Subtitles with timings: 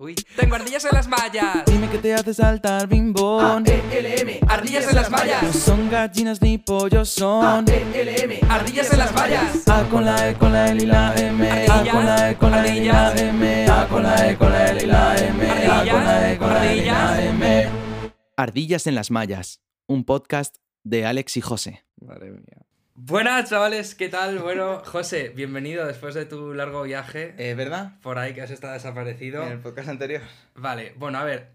[0.00, 1.64] Uy, tengo ardillas en las mallas.
[1.66, 3.64] Dime qué te hace saltar, bimbón.
[3.66, 5.56] A-E-L-M, ardillas en las No mallas.
[5.56, 7.68] son gallinas ni pollos, son.
[7.68, 9.66] A-E-L-M, ardillas en las mallas.
[9.68, 11.66] A con la E, con la L y la M.
[11.68, 13.66] A con la E, con la L y la M.
[13.66, 15.66] A con la E, con la L y la M.
[15.66, 17.68] A con la E, con la L y la M.
[18.36, 19.60] Ardillas en las mallas.
[19.88, 21.84] Un podcast de Alex y José.
[22.00, 22.67] Madre mía.
[23.00, 24.40] Buenas, chavales, ¿qué tal?
[24.40, 27.92] Bueno, José, bienvenido después de tu largo viaje ¿Es verdad?
[28.02, 29.44] por ahí que has estado desaparecido.
[29.44, 30.20] En el podcast anterior.
[30.56, 31.48] Vale, bueno, a ver,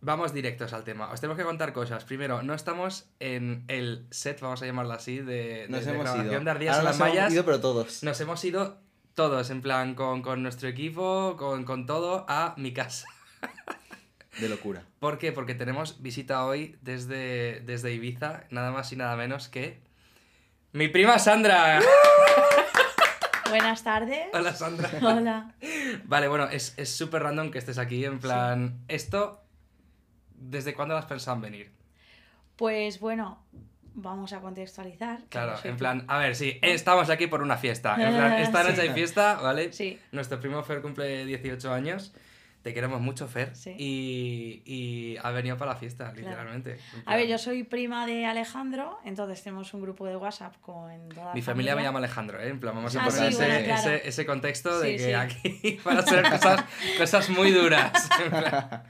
[0.00, 1.10] vamos directos al tema.
[1.10, 2.04] Os tenemos que contar cosas.
[2.04, 6.04] Primero, no estamos en el set, vamos a llamarlo así, de, de- Nos de hemos
[6.04, 6.44] grabación ido.
[6.44, 8.02] de Ardillas Ahora nos hemos ido, pero todos.
[8.02, 8.78] Nos hemos ido
[9.14, 13.06] todos, en plan, con, con nuestro equipo, con, con todo, a mi casa.
[14.40, 14.82] De locura.
[14.98, 15.32] ¿Por qué?
[15.32, 19.80] Porque tenemos visita hoy desde, desde Ibiza, nada más y nada menos que
[20.76, 21.80] mi prima Sandra.
[23.48, 24.28] Buenas tardes.
[24.34, 24.90] Hola Sandra.
[25.00, 25.54] Hola.
[26.04, 29.42] Vale, bueno, es es súper random que estés aquí, en plan, esto,
[30.34, 31.72] ¿desde cuándo pensado en venir?
[32.56, 33.42] Pues bueno,
[33.94, 35.20] vamos a contextualizar.
[35.30, 37.94] Claro, en plan, a ver, sí, estamos aquí por una fiesta.
[37.94, 39.72] En plan, esta noche hay fiesta, ¿vale?
[39.72, 39.98] Sí.
[40.12, 42.12] Nuestro primo Fer cumple 18 años.
[42.66, 43.54] Te queremos mucho, Fer.
[43.54, 43.76] Sí.
[43.78, 46.72] Y, y ha venido para la fiesta, literalmente.
[46.72, 51.08] En A ver, yo soy prima de Alejandro, entonces tenemos un grupo de WhatsApp con
[51.10, 52.48] toda Mi familia me llama Alejandro, ¿eh?
[52.48, 53.90] En plan, vamos a Ah, poner sí, ese, bueno, claro.
[53.92, 56.64] ese, ese contexto de que aquí van a ser cosas,
[56.98, 58.08] cosas muy duras.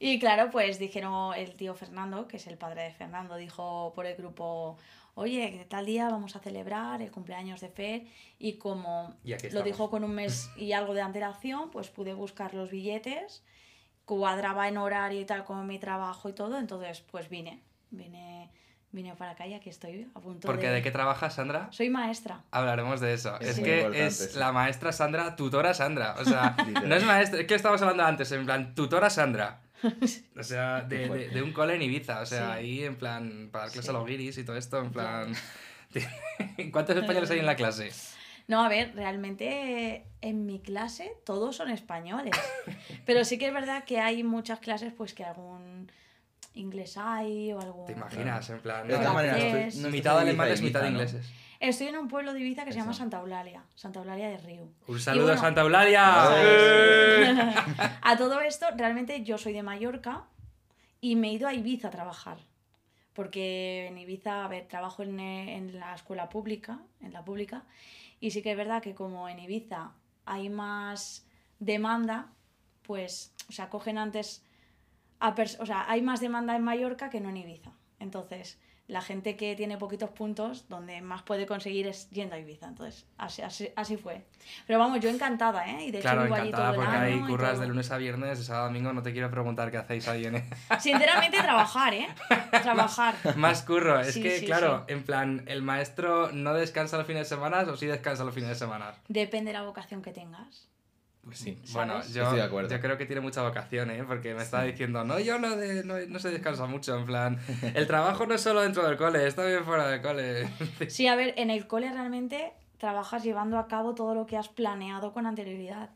[0.00, 4.04] Y claro, pues dijeron el tío Fernando, que es el padre de Fernando, dijo por
[4.04, 4.76] el grupo,
[5.14, 8.06] oye, que tal día vamos a celebrar el cumpleaños de Fer.
[8.38, 9.64] Y como Y lo estamos.
[9.64, 13.44] dijo con un mes y algo de antelación, pues pude buscar los billetes,
[14.04, 18.50] cuadraba en horario y tal con mi trabajo y todo, entonces pues vine, vine,
[18.94, 20.74] vine para acá y aquí estoy a punto Porque de...
[20.74, 21.68] ¿de qué trabajas, Sandra?
[21.70, 22.42] Soy maestra.
[22.50, 23.38] Hablaremos de eso.
[23.40, 24.38] Es Es, muy que es sí.
[24.38, 26.14] la maestra Sandra, tutora Sandra.
[26.18, 26.56] O sea,
[26.86, 29.60] no es maestra, es que estábamos hablando antes, en plan, tutora Sandra.
[30.38, 32.20] O sea, de, de, de un cole en Ibiza.
[32.20, 32.58] O sea, Sí.
[32.58, 33.90] ahí en plan, para dar clase Sí.
[33.94, 35.34] a los guiris y todo esto, en plan.
[36.72, 37.90] ¿Cuántos españoles hay en la clase?
[38.46, 42.34] No, a ver, realmente en mi clase todos son españoles.
[43.06, 45.90] Pero sí que es verdad que hay muchas clases pues que algún
[46.54, 47.86] inglés hay o algún...
[47.86, 48.48] ¿Te imaginas?
[48.50, 48.86] En plan.
[48.86, 50.88] De todas no, maneras, es- no mitad alemanes, mitad ¿no?
[50.88, 51.30] ingleses.
[51.60, 52.92] Estoy en un pueblo de Ibiza que se llama.
[52.92, 54.68] Santa Eulalia, Santa Eulalia de Río.
[54.86, 56.28] Un saludo bueno, a Santa Eulalia.
[56.36, 57.54] ¡Eh!
[58.02, 60.24] A todo esto, realmente yo soy de Mallorca
[61.00, 62.38] y me he ido a Ibiza a trabajar.
[63.14, 67.62] Porque en Ibiza, a ver, trabajo en, en la escuela pública, en la pública,
[68.20, 69.92] y sí que es verdad que como en Ibiza
[70.26, 71.26] hay más
[71.60, 72.26] demanda,
[72.82, 74.44] pues, o sea, cogen antes
[75.20, 77.70] a o sea, hay más demanda en Mallorca que no en Ibiza.
[77.98, 82.68] Entonces, la gente que tiene poquitos puntos, donde más puede conseguir es yendo a Ibiza.
[82.68, 84.26] Entonces, así, así, así fue.
[84.66, 85.86] Pero vamos, yo encantada, ¿eh?
[85.86, 88.44] Y de hecho Claro, allí encantada todo porque y curras de lunes a viernes, de
[88.44, 88.92] sábado a domingo.
[88.92, 90.44] No te quiero preguntar qué hacéis ahí en.
[90.78, 92.08] Sinceramente, trabajar, ¿eh?
[92.62, 93.14] Trabajar.
[93.36, 94.00] Más curro.
[94.00, 97.60] Es Sí, que, sí, claro, en plan, el maestro no descansa los fines de semana
[97.62, 98.92] o sí descansa los fines de semana.
[99.08, 100.68] Depende de la vocación que tengas.
[101.24, 101.58] Pues sí.
[101.72, 102.70] Bueno, yo, Estoy de acuerdo.
[102.70, 104.04] yo creo que tiene mucha vocación, ¿eh?
[104.06, 107.38] Porque me estaba diciendo, no, yo no, de, no, no se descansa mucho, en plan,
[107.74, 110.48] el trabajo no es solo dentro del cole, es también fuera del cole.
[110.88, 114.48] Sí, a ver, en el cole realmente trabajas llevando a cabo todo lo que has
[114.48, 115.90] planeado con anterioridad.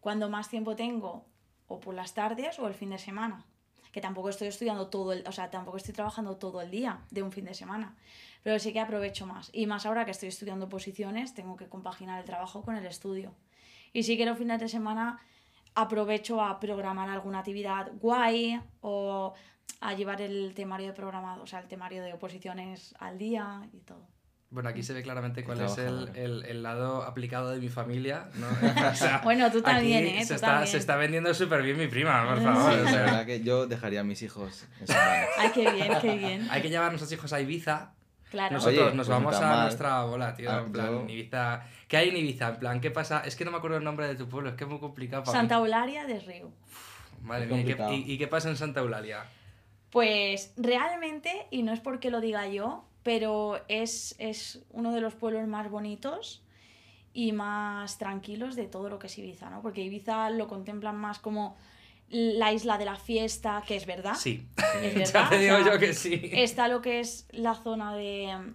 [0.00, 1.26] Cuando más tiempo tengo,
[1.68, 3.44] o por las tardes o el fin de semana.
[3.92, 7.22] Que tampoco estoy estudiando todo el, o sea, tampoco estoy trabajando todo el día de
[7.22, 7.96] un fin de semana.
[8.42, 9.50] Pero sí que aprovecho más.
[9.52, 13.32] Y más ahora que estoy estudiando posiciones, tengo que compaginar el trabajo con el estudio.
[13.92, 15.18] Y sí que los fines de semana
[15.74, 19.34] aprovecho a programar alguna actividad guay o
[19.80, 23.80] a llevar el temario de programado, o sea, el temario de oposiciones al día y
[23.80, 24.08] todo.
[24.48, 28.28] Bueno, aquí se ve claramente cuál es el, el, el lado aplicado de mi familia,
[28.36, 28.46] ¿no?
[28.90, 30.24] O sea, Bueno, tú también, aquí ¿eh?
[30.24, 30.68] Se está, también.
[30.68, 32.72] se está vendiendo súper bien mi prima, por favor.
[32.72, 34.66] Sí, o la verdad que yo dejaría a mis hijos.
[35.36, 36.46] Ay, qué bien, qué bien.
[36.48, 37.95] hay que llevar a nuestros hijos a Ibiza.
[38.30, 38.54] Claro.
[38.54, 39.62] Nosotros Oye, nos pues vamos a mal.
[39.62, 40.50] nuestra bola, tío.
[40.50, 41.64] Ah, en plan, yo- en Ibiza.
[41.88, 42.48] ¿Qué hay en Ibiza?
[42.48, 43.22] En plan, ¿qué pasa?
[43.24, 45.22] Es que no me acuerdo el nombre de tu pueblo, es que es muy complicado
[45.22, 45.62] para Santa mí.
[45.66, 46.50] Eulalia de Río.
[47.22, 47.60] Madre Es mía,
[47.92, 49.24] ¿y qué, y qué pasa en Santa Eulalia?
[49.90, 55.14] Pues realmente, y no es porque lo diga yo, pero es, es uno de los
[55.14, 56.42] pueblos más bonitos
[57.12, 59.62] y más tranquilos de todo lo que es Ibiza, ¿no?
[59.62, 61.56] Porque Ibiza lo contemplan más como
[62.08, 64.14] la isla de la fiesta, que es verdad.
[64.14, 64.46] Sí,
[64.82, 65.28] Es ya verdad.
[65.30, 66.20] te o digo sea, yo que sí.
[66.32, 68.52] Está lo que es la zona de.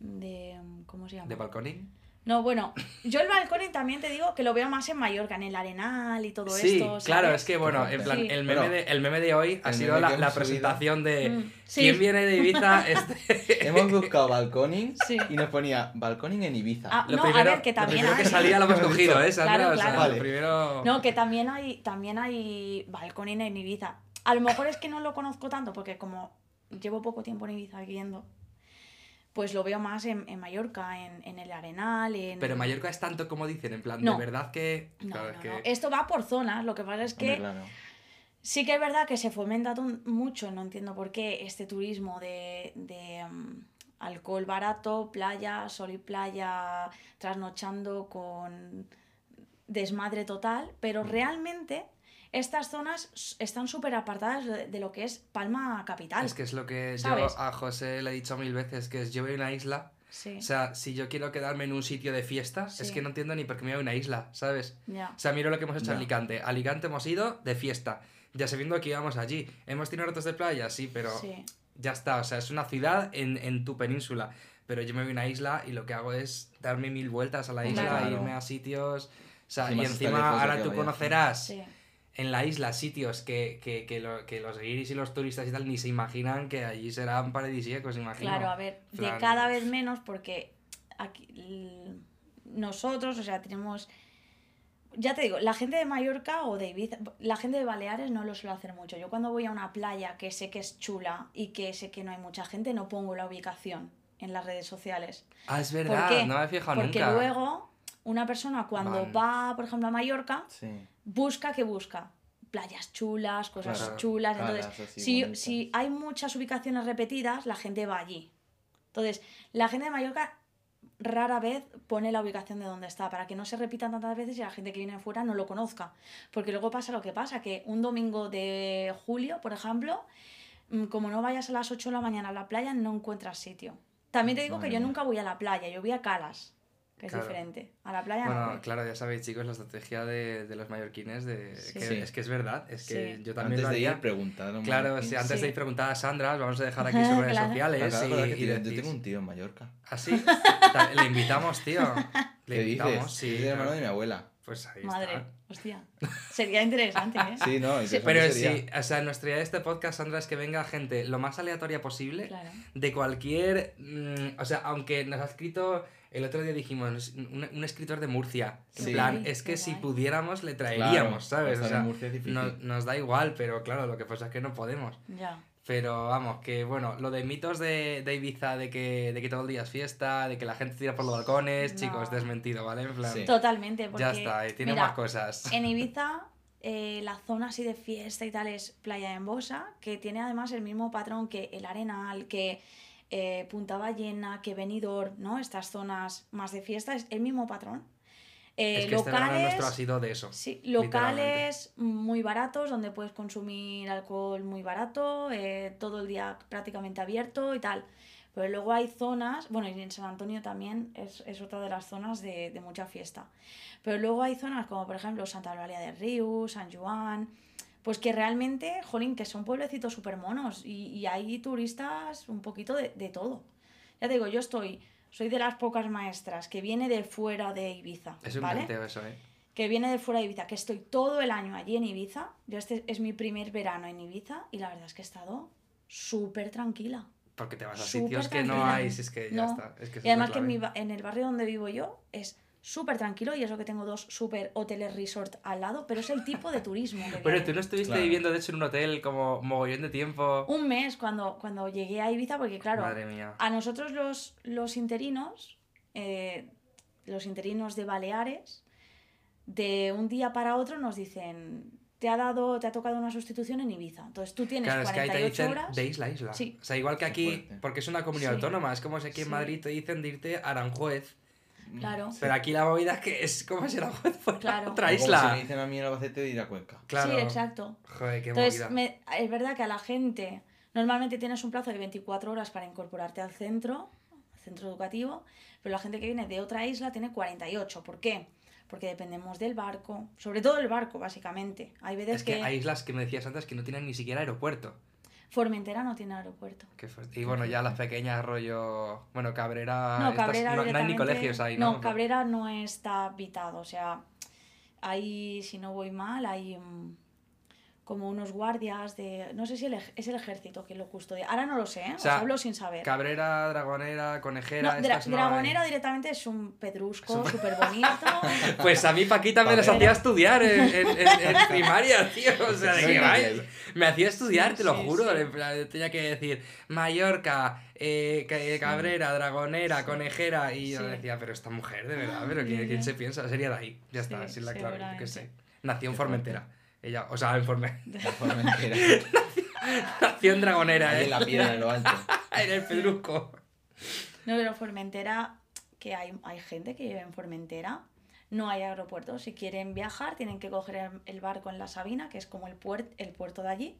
[0.00, 0.56] de
[0.86, 1.28] ¿Cómo se llama?
[1.28, 1.90] ¿De balconing?
[2.24, 2.72] No, bueno,
[3.02, 6.24] yo el balconing también te digo que lo veo más en Mallorca, en el Arenal
[6.24, 6.98] y todo Sí, esto.
[7.04, 7.40] claro, ¿sabes?
[7.42, 8.28] es que bueno, en plan, Sí.
[8.30, 11.30] el, meme Bueno, de, el meme de hoy ha el sido la, que presentación de
[11.30, 11.80] Mm, sí.
[11.80, 12.84] quién viene de Ibiza.
[12.88, 13.66] Este...
[13.66, 15.16] Hemos buscado balconing Sí.
[15.30, 16.90] y nos ponía balconing en Ibiza.
[16.92, 18.28] Ah, Lo no, primero, a ver, que lo también primero que hay.
[18.30, 19.20] salía lo hemos Lo cogido.
[19.20, 19.56] ¿eh, Sandra?
[19.56, 19.98] Claro, O sea, claro.
[19.98, 20.14] Vale.
[20.14, 20.84] lo primero...
[20.84, 23.96] No, que también hay, también hay balconing en Ibiza.
[24.22, 26.30] A lo mejor es que no lo conozco tanto porque como
[26.80, 28.24] llevo poco tiempo en Ibiza viviendo,
[29.32, 32.38] pues lo veo más en, en Mallorca, en, en el Arenal, en...
[32.38, 34.12] Pero Mallorca es tanto como dicen, en plan, No.
[34.12, 34.90] de verdad que...
[35.00, 35.48] No, claro, no, es que...
[35.48, 35.54] no.
[35.64, 37.64] Esto va por zonas, lo que pasa es que Hombre, claro.
[38.42, 39.74] sí que es verdad que se fomenta
[40.04, 43.64] mucho, no entiendo por qué, este turismo de, de, mm,
[44.00, 48.86] alcohol barato, playa, sol y playa, trasnochando con
[49.66, 51.84] desmadre total, pero realmente
[52.32, 56.24] estas zonas están súper apartadas de, lo que es Palma Capital.
[56.24, 57.32] Es que es lo que ¿Sabes?
[57.34, 59.92] yo a José le he dicho mil veces, que es yo voy a una isla,
[60.08, 62.92] Sí, o sea, si yo quiero quedarme en un sitio de fiesta, es Sí.
[62.92, 64.76] que no entiendo ni por qué me voy a una isla, ¿sabes?
[64.86, 65.10] ya.
[65.16, 65.96] O sea, miro lo que hemos hecho en.
[65.96, 66.42] Alicante.
[66.42, 68.02] Alicante hemos ido de fiesta,
[68.34, 69.48] ya sabiendo que íbamos allí.
[69.66, 70.68] ¿Hemos tenido ratos de playa?
[70.68, 71.44] Sí, pero Sí.
[71.76, 74.30] ya está, o sea, es una ciudad en, en tu península.
[74.66, 77.48] Pero yo me voy a una isla y lo que hago es darme mil vueltas
[77.48, 78.10] a la isla, Claro.
[78.10, 79.06] irme a sitios...
[79.06, 79.10] O
[79.54, 80.76] sea, y encima ahora tú vayas.
[80.76, 81.62] conocerás Sí.
[82.14, 85.52] En la isla sitios que, que, que, lo- que los guiris y los turistas y
[85.52, 88.30] tal ni se imaginan que allí serán paradisíacos, imagino.
[88.30, 90.52] Claro, a ver, de plan- cada vez menos porque
[90.98, 91.84] aquí
[92.44, 93.88] nosotros, o sea, tenemos
[94.94, 98.24] ya te digo, la gente de Mallorca o de Ibiza, la gente de Baleares no
[98.24, 98.98] lo suele hacer mucho.
[98.98, 102.04] Yo cuando voy a una playa que sé que es chula y que sé que
[102.04, 105.24] no hay mucha gente, no pongo la ubicación en las redes sociales.
[105.46, 107.12] Ah, es ¿Por verdad, no me he fijado Porque nunca.
[107.12, 107.70] luego
[108.04, 109.50] una persona cuando Van.
[109.50, 110.86] va, por ejemplo, a Mallorca, Sí.
[111.04, 112.10] busca que busca
[112.50, 113.96] playas chulas, cosas Claro.
[113.96, 114.36] chulas.
[114.38, 118.30] Entonces, así si, si hay muchas ubicaciones repetidas, la gente va allí.
[118.88, 119.22] Entonces,
[119.52, 120.36] la gente de Mallorca
[120.98, 124.36] rara vez pone la ubicación de donde está, para que no se repitan tantas veces
[124.36, 125.92] y la gente que viene fuera no lo conozca.
[126.30, 130.04] Porque luego pasa lo que pasa, que un domingo de julio, por ejemplo,
[130.70, 133.38] mm, como no vayas a las 8 de la mañana a la playa, no encuentras
[133.38, 133.78] sitio.
[134.10, 136.52] También te digo que yo nunca voy a la playa, yo voy a Calas,
[137.02, 137.24] que Claro.
[137.24, 137.72] es diferente.
[137.84, 141.24] A la playa no Bueno, claro, ya sabéis, chicos, la estrategia de, de los mallorquines
[141.24, 141.72] de Sí.
[141.74, 141.94] que Sí.
[141.96, 143.22] es que es verdad, es que Sí.
[143.24, 143.90] yo también Antes lo de haría.
[143.90, 144.54] ir, preguntar.
[144.62, 145.10] Claro, Martín?
[145.10, 145.42] sí, antes Sí.
[145.42, 147.48] de ir preguntar a Sandra, os vamos a dejar aquí sus redes Claro.
[147.48, 149.70] sociales Claro, claro, y, y yo- decís- Yo tengo un tío en Mallorca.
[149.90, 150.12] ¿Ah, sí?
[150.96, 151.82] Le invitamos, tío.
[152.46, 153.12] Le ¿Qué invitamos, dices?
[153.12, 153.34] sí.
[153.36, 154.28] Es hermano de mi abuela.
[154.44, 155.26] Pues ahí Madre, está.
[155.48, 155.84] hostia.
[156.32, 157.36] Sería interesante, ¿eh?
[157.44, 158.52] Sí, no, interesante Pero sería.
[158.56, 161.38] sí, o sea, nuestra idea de este podcast, Sandra, es que venga gente lo más
[161.38, 162.50] aleatoria posible Claro.
[162.74, 163.74] de cualquier.
[163.78, 165.84] mm, o sea, aunque nos ha escrito.
[166.12, 168.60] El otro día dijimos, un, un escritor de Murcia.
[168.76, 168.92] En Sí.
[168.92, 171.58] plan, es que si pudiéramos, le Claro, traeríamos, ¿sabes?
[171.60, 172.34] O sea, en Murcia es difícil.
[172.34, 174.96] no- nos da igual, pero claro, lo que pasa es que no podemos.
[175.08, 175.42] Ya.
[175.66, 179.42] Pero vamos, que bueno, lo de mitos de, de Ibiza, de que, de que todo
[179.42, 181.78] el día es fiesta, de que la gente tira por los balcones, No.
[181.78, 182.82] chicos, desmentido, ¿vale?
[182.82, 183.24] En plan, Sí.
[183.24, 184.00] Totalmente, porque...
[184.02, 185.52] ya está, y tiene mira, más cosas.
[185.52, 186.26] En Ibiza,
[186.62, 190.50] eh, la zona así de fiesta y tal es Playa de Embosa, que tiene además
[190.52, 192.60] el mismo patrón que el Arenal, que
[193.12, 195.38] eh, Punta Ballena, que Benidorm, ¿no?
[195.38, 197.84] Estas zonas más de fiesta, es el mismo patrón.
[198.56, 200.32] Eh, es que este locales, nuestro ha sido de eso.
[200.32, 207.02] sí, locales muy baratos, donde puedes consumir alcohol muy barato, eh, todo el día prácticamente
[207.02, 207.84] abierto y tal.
[208.34, 211.86] Pero luego hay zonas, bueno, y en San Antonio también es, es otra de las
[211.86, 213.26] zonas de, de mucha fiesta.
[213.82, 217.28] Pero luego hay zonas como por ejemplo Santa Eulalia del Río, San Juan,
[217.82, 222.74] pues que realmente, jolín, que son pueblecitos súper monos y, y hay turistas un poquito
[222.74, 223.42] de, de todo.
[224.00, 224.80] Ya te digo, yo estoy,
[225.10, 228.66] soy de las pocas maestras que viene de fuera de Ibiza, Es un ¿vale?
[228.84, 229.14] eso, ¿eh?
[229.54, 232.30] que viene de fuera de Ibiza, que estoy todo el año allí en Ibiza.
[232.46, 235.50] Yo este es mi primer verano en Ibiza y la verdad es que he estado
[235.88, 237.06] súper tranquila.
[237.34, 239.50] Porque te vas a sitios que no hay, si es que ya No.
[239.50, 239.74] está.
[239.80, 242.96] Es que esa Y además que mi en el barrio donde vivo yo es súper
[242.96, 246.50] tranquilo y eso que tengo dos súper hoteles resort al lado, pero es el tipo
[246.52, 248.02] de turismo que Pero tú no estuviste Claro.
[248.02, 250.46] viviendo, de hecho, en un hotel como mogollón de tiempo.
[250.48, 253.34] Un mes cuando, cuando llegué a Ibiza, porque claro, Madre mía.
[253.38, 255.58] a nosotros los, los interinos,
[255.94, 256.48] eh,
[257.04, 258.64] los interinos de Baleares,
[259.46, 261.64] de un día para otro nos dicen,
[261.98, 264.04] te ha dado, te ha tocado una sustitución en Ibiza.
[264.06, 265.76] Entonces tú tienes Claro, es que ahí te 48 dicen horas.
[265.76, 266.32] de isla a isla.
[266.32, 266.58] Sí.
[266.60, 268.34] O sea, igual que aquí, porque es una comunidad Sí.
[268.36, 269.30] autónoma, es como si aquí en Sí.
[269.32, 271.16] Madrid te dicen de irte a Aranjuez.
[271.78, 272.10] Claro.
[272.20, 274.70] Pero aquí la movida es que es como si Aranjuez fuera Claro.
[274.72, 275.20] otra O como isla.
[275.20, 276.78] si me dicen a mí en Albacete de ir a Cuenca.
[276.86, 277.12] Claro.
[277.12, 277.76] Sí, exacto.
[277.98, 278.70] Joder, qué Entonces, movida.
[278.70, 280.42] me- es verdad que a la gente,
[280.74, 283.90] normalmente tienes un plazo de 24 horas para incorporarte al centro,
[284.34, 285.24] al centro educativo,
[285.62, 287.82] pero la gente que viene de otra isla tiene 48.
[287.84, 288.26] ¿Por qué?
[288.68, 291.72] Porque dependemos del barco, sobre todo el barco, básicamente.
[291.82, 294.20] Hay veces Es que hay islas que me decías antes que no tienen ni siquiera
[294.20, 294.74] aeropuerto.
[295.32, 296.66] Formentera no tiene aeropuerto.
[296.76, 297.18] Qué fuerte.
[297.18, 299.00] Y bueno, ya las pequeñas rollo...
[299.14, 299.96] Bueno, Cabrera...
[299.98, 301.72] No, estas- Cabrera no, no hay ni colegios ahí, ¿no?
[301.72, 304.02] No, Cabrera no está habitado, o sea,
[304.82, 306.58] hay, si no voy mal, hay
[307.84, 309.26] como unos guardias de...
[309.34, 311.26] No sé si el ej- es el ejército quien lo custodia.
[311.28, 311.92] Ahora no lo sé, ¿eh?
[311.96, 312.84] O sea, Os hablo sin saber.
[312.84, 314.80] Cabrera, Dragonera, Conejera...
[314.80, 315.10] No, dra- hay.
[315.10, 317.88] Dragonera directamente es un pedrusco súper bonito.
[318.62, 319.78] Pues a mí Paquita me las Papel.
[319.82, 322.32] hacía estudiar en, en- en- en primaria, tío.
[322.48, 323.26] O sea, de Sí, vais.
[323.40, 323.72] sí.
[323.74, 325.04] Me hacía estudiar, Sí, te lo sí, juro.
[325.68, 330.52] tenía que decir Mallorca, eh, Ca- Cabrera, Dragonera, Conejera.
[330.54, 330.86] Y yo Sí.
[330.86, 333.28] decía, pero esta mujer, de verdad, pero ¿quién, quién se piensa?
[333.28, 333.80] Sería de ahí.
[333.90, 335.30] Ya está, es la clave, yo qué sé.
[335.62, 336.46] Nació en Formentera.
[336.82, 338.10] Ella, o sea, en Formentera.
[340.00, 341.04] Nació en Dragonera, Ahí ¿eh?
[341.04, 341.90] en la piedra en lo alto.
[342.36, 343.32] en el pedrusco.
[344.26, 345.36] No, pero Formentera,
[345.78, 347.82] que hay, hay gente que vive en Formentera,
[348.30, 349.18] no hay aeropuerto.
[349.18, 352.48] Si quieren viajar, tienen que coger el, el barco en la Sabina, que es como
[352.48, 353.78] el, puer- el puerto de allí,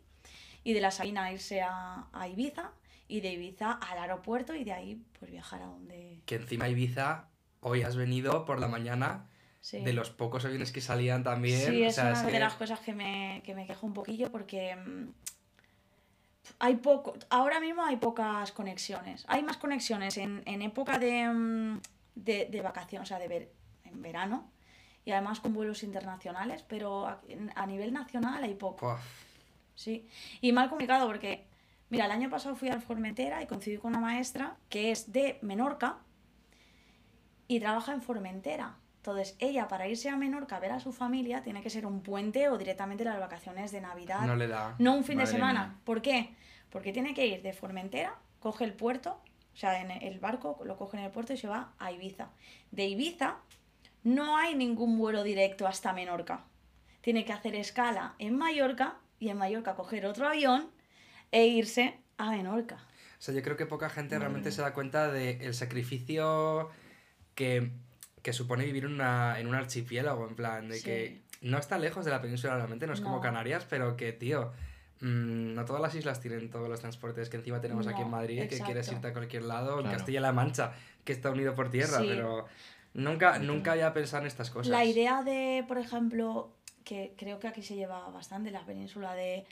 [0.65, 2.71] y de la Sabina irse a, a Ibiza,
[3.09, 6.21] y de Ibiza al aeropuerto, y de ahí pues viajar a donde...
[6.27, 7.29] Que encima Ibiza,
[7.61, 9.27] hoy has venido por la mañana
[9.63, 9.81] Sí.
[9.81, 11.71] de los pocos aviones que salían también.
[11.71, 13.87] Sí, o es sea, una es de que- las cosas que me, que me quejo
[13.87, 15.09] un poquillo porque mm,
[16.59, 19.25] hay poco, ahora mismo hay pocas conexiones.
[19.29, 21.81] Hay más conexiones en, en época de, mm,
[22.17, 23.53] de, de vacación, o sea, de ver,
[23.85, 24.51] en verano,
[25.05, 27.21] y además con vuelos internacionales, pero a,
[27.55, 28.99] a nivel nacional hay poco.
[29.77, 30.07] Sí,
[30.41, 31.47] y mal comunicado porque,
[31.89, 35.39] mira, el año pasado fui al Formentera y coincidí con una maestra que es de
[35.43, 35.99] Menorca
[37.49, 38.77] y trabaja en Formentera.
[39.03, 42.03] Entonces, ella para irse a Menorca a ver a su familia tiene que ser un
[42.03, 44.25] puente o directamente las vacaciones de Navidad.
[44.25, 44.77] No le da.
[44.79, 45.67] No un fin de semana.
[45.67, 45.79] mía.
[45.83, 46.37] ¿Por qué?
[46.71, 49.21] Porque tiene que ir de Formentera, coge el puerto,
[49.53, 52.31] o sea, en el barco lo coge en el puerto y se va a Ibiza.
[52.71, 53.39] De Ibiza
[54.05, 56.45] no hay ningún vuelo directo hasta Menorca.
[57.01, 60.71] Tiene que hacer escala en Mallorca y en Mallorca coger otro avión
[61.33, 62.77] e irse a Menorca.
[63.19, 66.71] O sea, yo creo que poca gente realmente se da cuenta del sacrificio
[67.35, 67.73] que,
[68.23, 70.85] que supone vivir en una, en un archipiélago, en plan, de Sí.
[70.85, 73.21] que no está lejos de la península realmente, no es como.
[73.21, 74.53] Canarias, pero que, tío,
[75.01, 78.49] mm, no todas las islas tienen todos los transportes que encima tenemos aquí en Madrid,
[78.49, 79.97] que quieres irte a cualquier lado, en Claro.
[79.99, 80.73] Castilla-La Mancha,
[81.05, 82.05] que está unido por tierra, Sí.
[82.09, 82.47] pero
[82.95, 84.69] nunca, nunca había pensado en estas cosas.
[84.71, 86.53] La idea de, por ejemplo,
[86.85, 89.45] que creo que aquí se lleva bastante en la península de,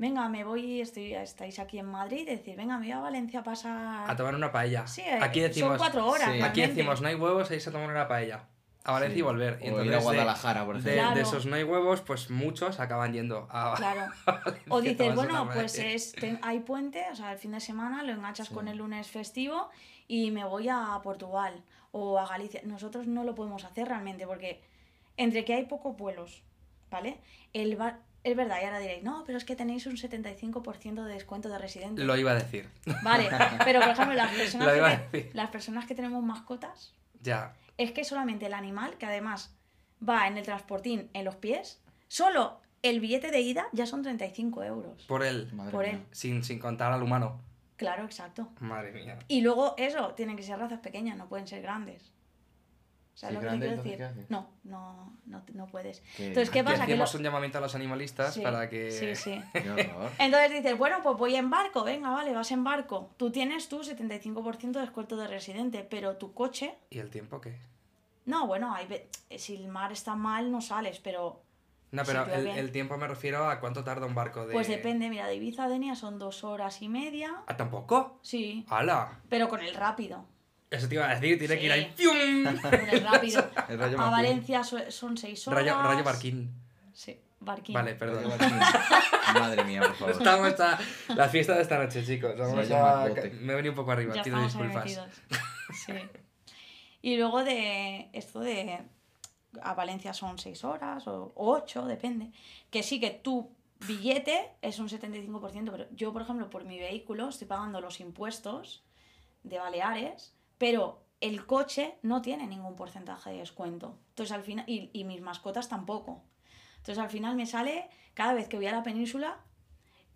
[0.00, 3.42] venga, me voy, estoy, estáis aquí en Madrid, decir, venga, me voy a Valencia a
[3.42, 4.10] pasar...
[4.10, 4.86] A tomar una paella.
[4.86, 6.30] Sí, eh, aquí decimos, son cuatro horas.
[6.32, 6.40] Sí.
[6.40, 8.46] Aquí decimos, no hay huevos, ahí se tomar una paella.
[8.82, 9.18] A Valencia Sí.
[9.18, 9.58] y volver.
[9.60, 11.08] Y O ir a entonces de- Guadalajara, por de, ejemplo.
[11.10, 11.28] de Claro.
[11.28, 14.00] esos no hay huevos, pues muchos acaban yendo a Claro.
[14.26, 17.60] Valencia O a dices, bueno, pues es, ten- hay puente, o sea, el fin de
[17.60, 18.54] semana lo enganchas Sí.
[18.54, 19.68] con el lunes festivo
[20.08, 22.62] y me voy a Portugal o a Galicia.
[22.64, 24.62] Nosotros no lo podemos hacer realmente porque
[25.18, 26.42] entre que hay pocos vuelos,
[26.90, 27.18] ¿vale?
[27.52, 31.12] El bar- es verdad, y ahora diréis, no, pero es que tenéis un 75% de
[31.14, 32.04] descuento de residentes.
[32.04, 32.68] Lo iba a decir.
[33.02, 33.28] Vale,
[33.64, 37.54] pero por ejemplo, las personas, Lo iba a que, las personas que tenemos mascotas, Ya.
[37.78, 39.54] es que solamente el animal, que además
[40.06, 44.64] va en el transportín en los pies, solo el billete de ida ya son 35
[44.64, 45.04] euros.
[45.06, 45.50] Por él.
[45.52, 45.94] Madre por mía.
[45.94, 46.02] él.
[46.12, 47.40] Sin, sin contar al humano.
[47.76, 48.48] Claro, exacto.
[48.60, 49.18] Madre mía.
[49.28, 52.12] Y luego eso, tienen que ser razas pequeñas, no pueden ser grandes.
[53.20, 53.98] ¿Sabes Sí, lo que grande, quiero entonces, decir?
[53.98, 54.30] ¿qué haces?
[54.30, 56.00] No, no, no, no puedes.
[56.16, 56.76] Qué- Entonces, ¿qué pasa?
[56.86, 58.90] Que hacemos lo- un llamamiento a los animalistas Sí, para que...
[58.90, 59.42] Sí, sí.
[60.18, 63.10] Entonces dices, bueno, pues voy en barco, venga, vale, vas en barco.
[63.18, 67.58] Tú tienes tu 75% de descuento de residente, pero tu coche, ¿Y el tiempo qué?
[68.24, 71.42] no, bueno, hay ve- si el mar está mal no sales, pero
[71.90, 74.54] No, pero el tiempo me refiero a cuánto tarda un barco de...
[74.54, 77.42] pues depende, mira, de Ibiza a Denia son dos horas y media.
[77.46, 78.18] ¿Ah, tampoco?
[78.22, 79.20] Sí, ¡Hala!
[79.28, 80.24] pero con el rápido.
[80.70, 82.06] Eso te iba a decir, tiene que ir Sí.
[82.08, 82.54] ahí.
[83.76, 84.10] rayo a.
[84.10, 85.64] Valencia so- son seis horas.
[85.64, 86.54] Rayo, rayo barquín.
[86.92, 87.74] Sí, barquín.
[87.74, 88.24] Vale, perdón.
[89.34, 90.14] Madre mía, por favor.
[90.16, 90.78] Estamos esta,
[91.14, 92.36] la fiesta de esta noche, chicos.
[92.38, 93.30] Vamos Rayo a, McBote.
[93.30, 95.00] me he venido un poco arriba, Ya pido disculpas.
[95.86, 95.92] Sí.
[97.02, 98.80] Y luego de esto de
[99.62, 102.30] a Valencia son seis horas o ocho, depende.
[102.70, 103.50] Que sí que tu
[103.86, 108.84] billete es un 75%, pero yo, por ejemplo, por mi vehículo estoy pagando los impuestos
[109.42, 113.98] de Baleares, pero el coche no tiene ningún porcentaje de descuento.
[114.10, 116.22] Entonces al final, y, y mis mascotas tampoco.
[116.76, 119.38] Entonces al final me sale, cada vez que voy a la península,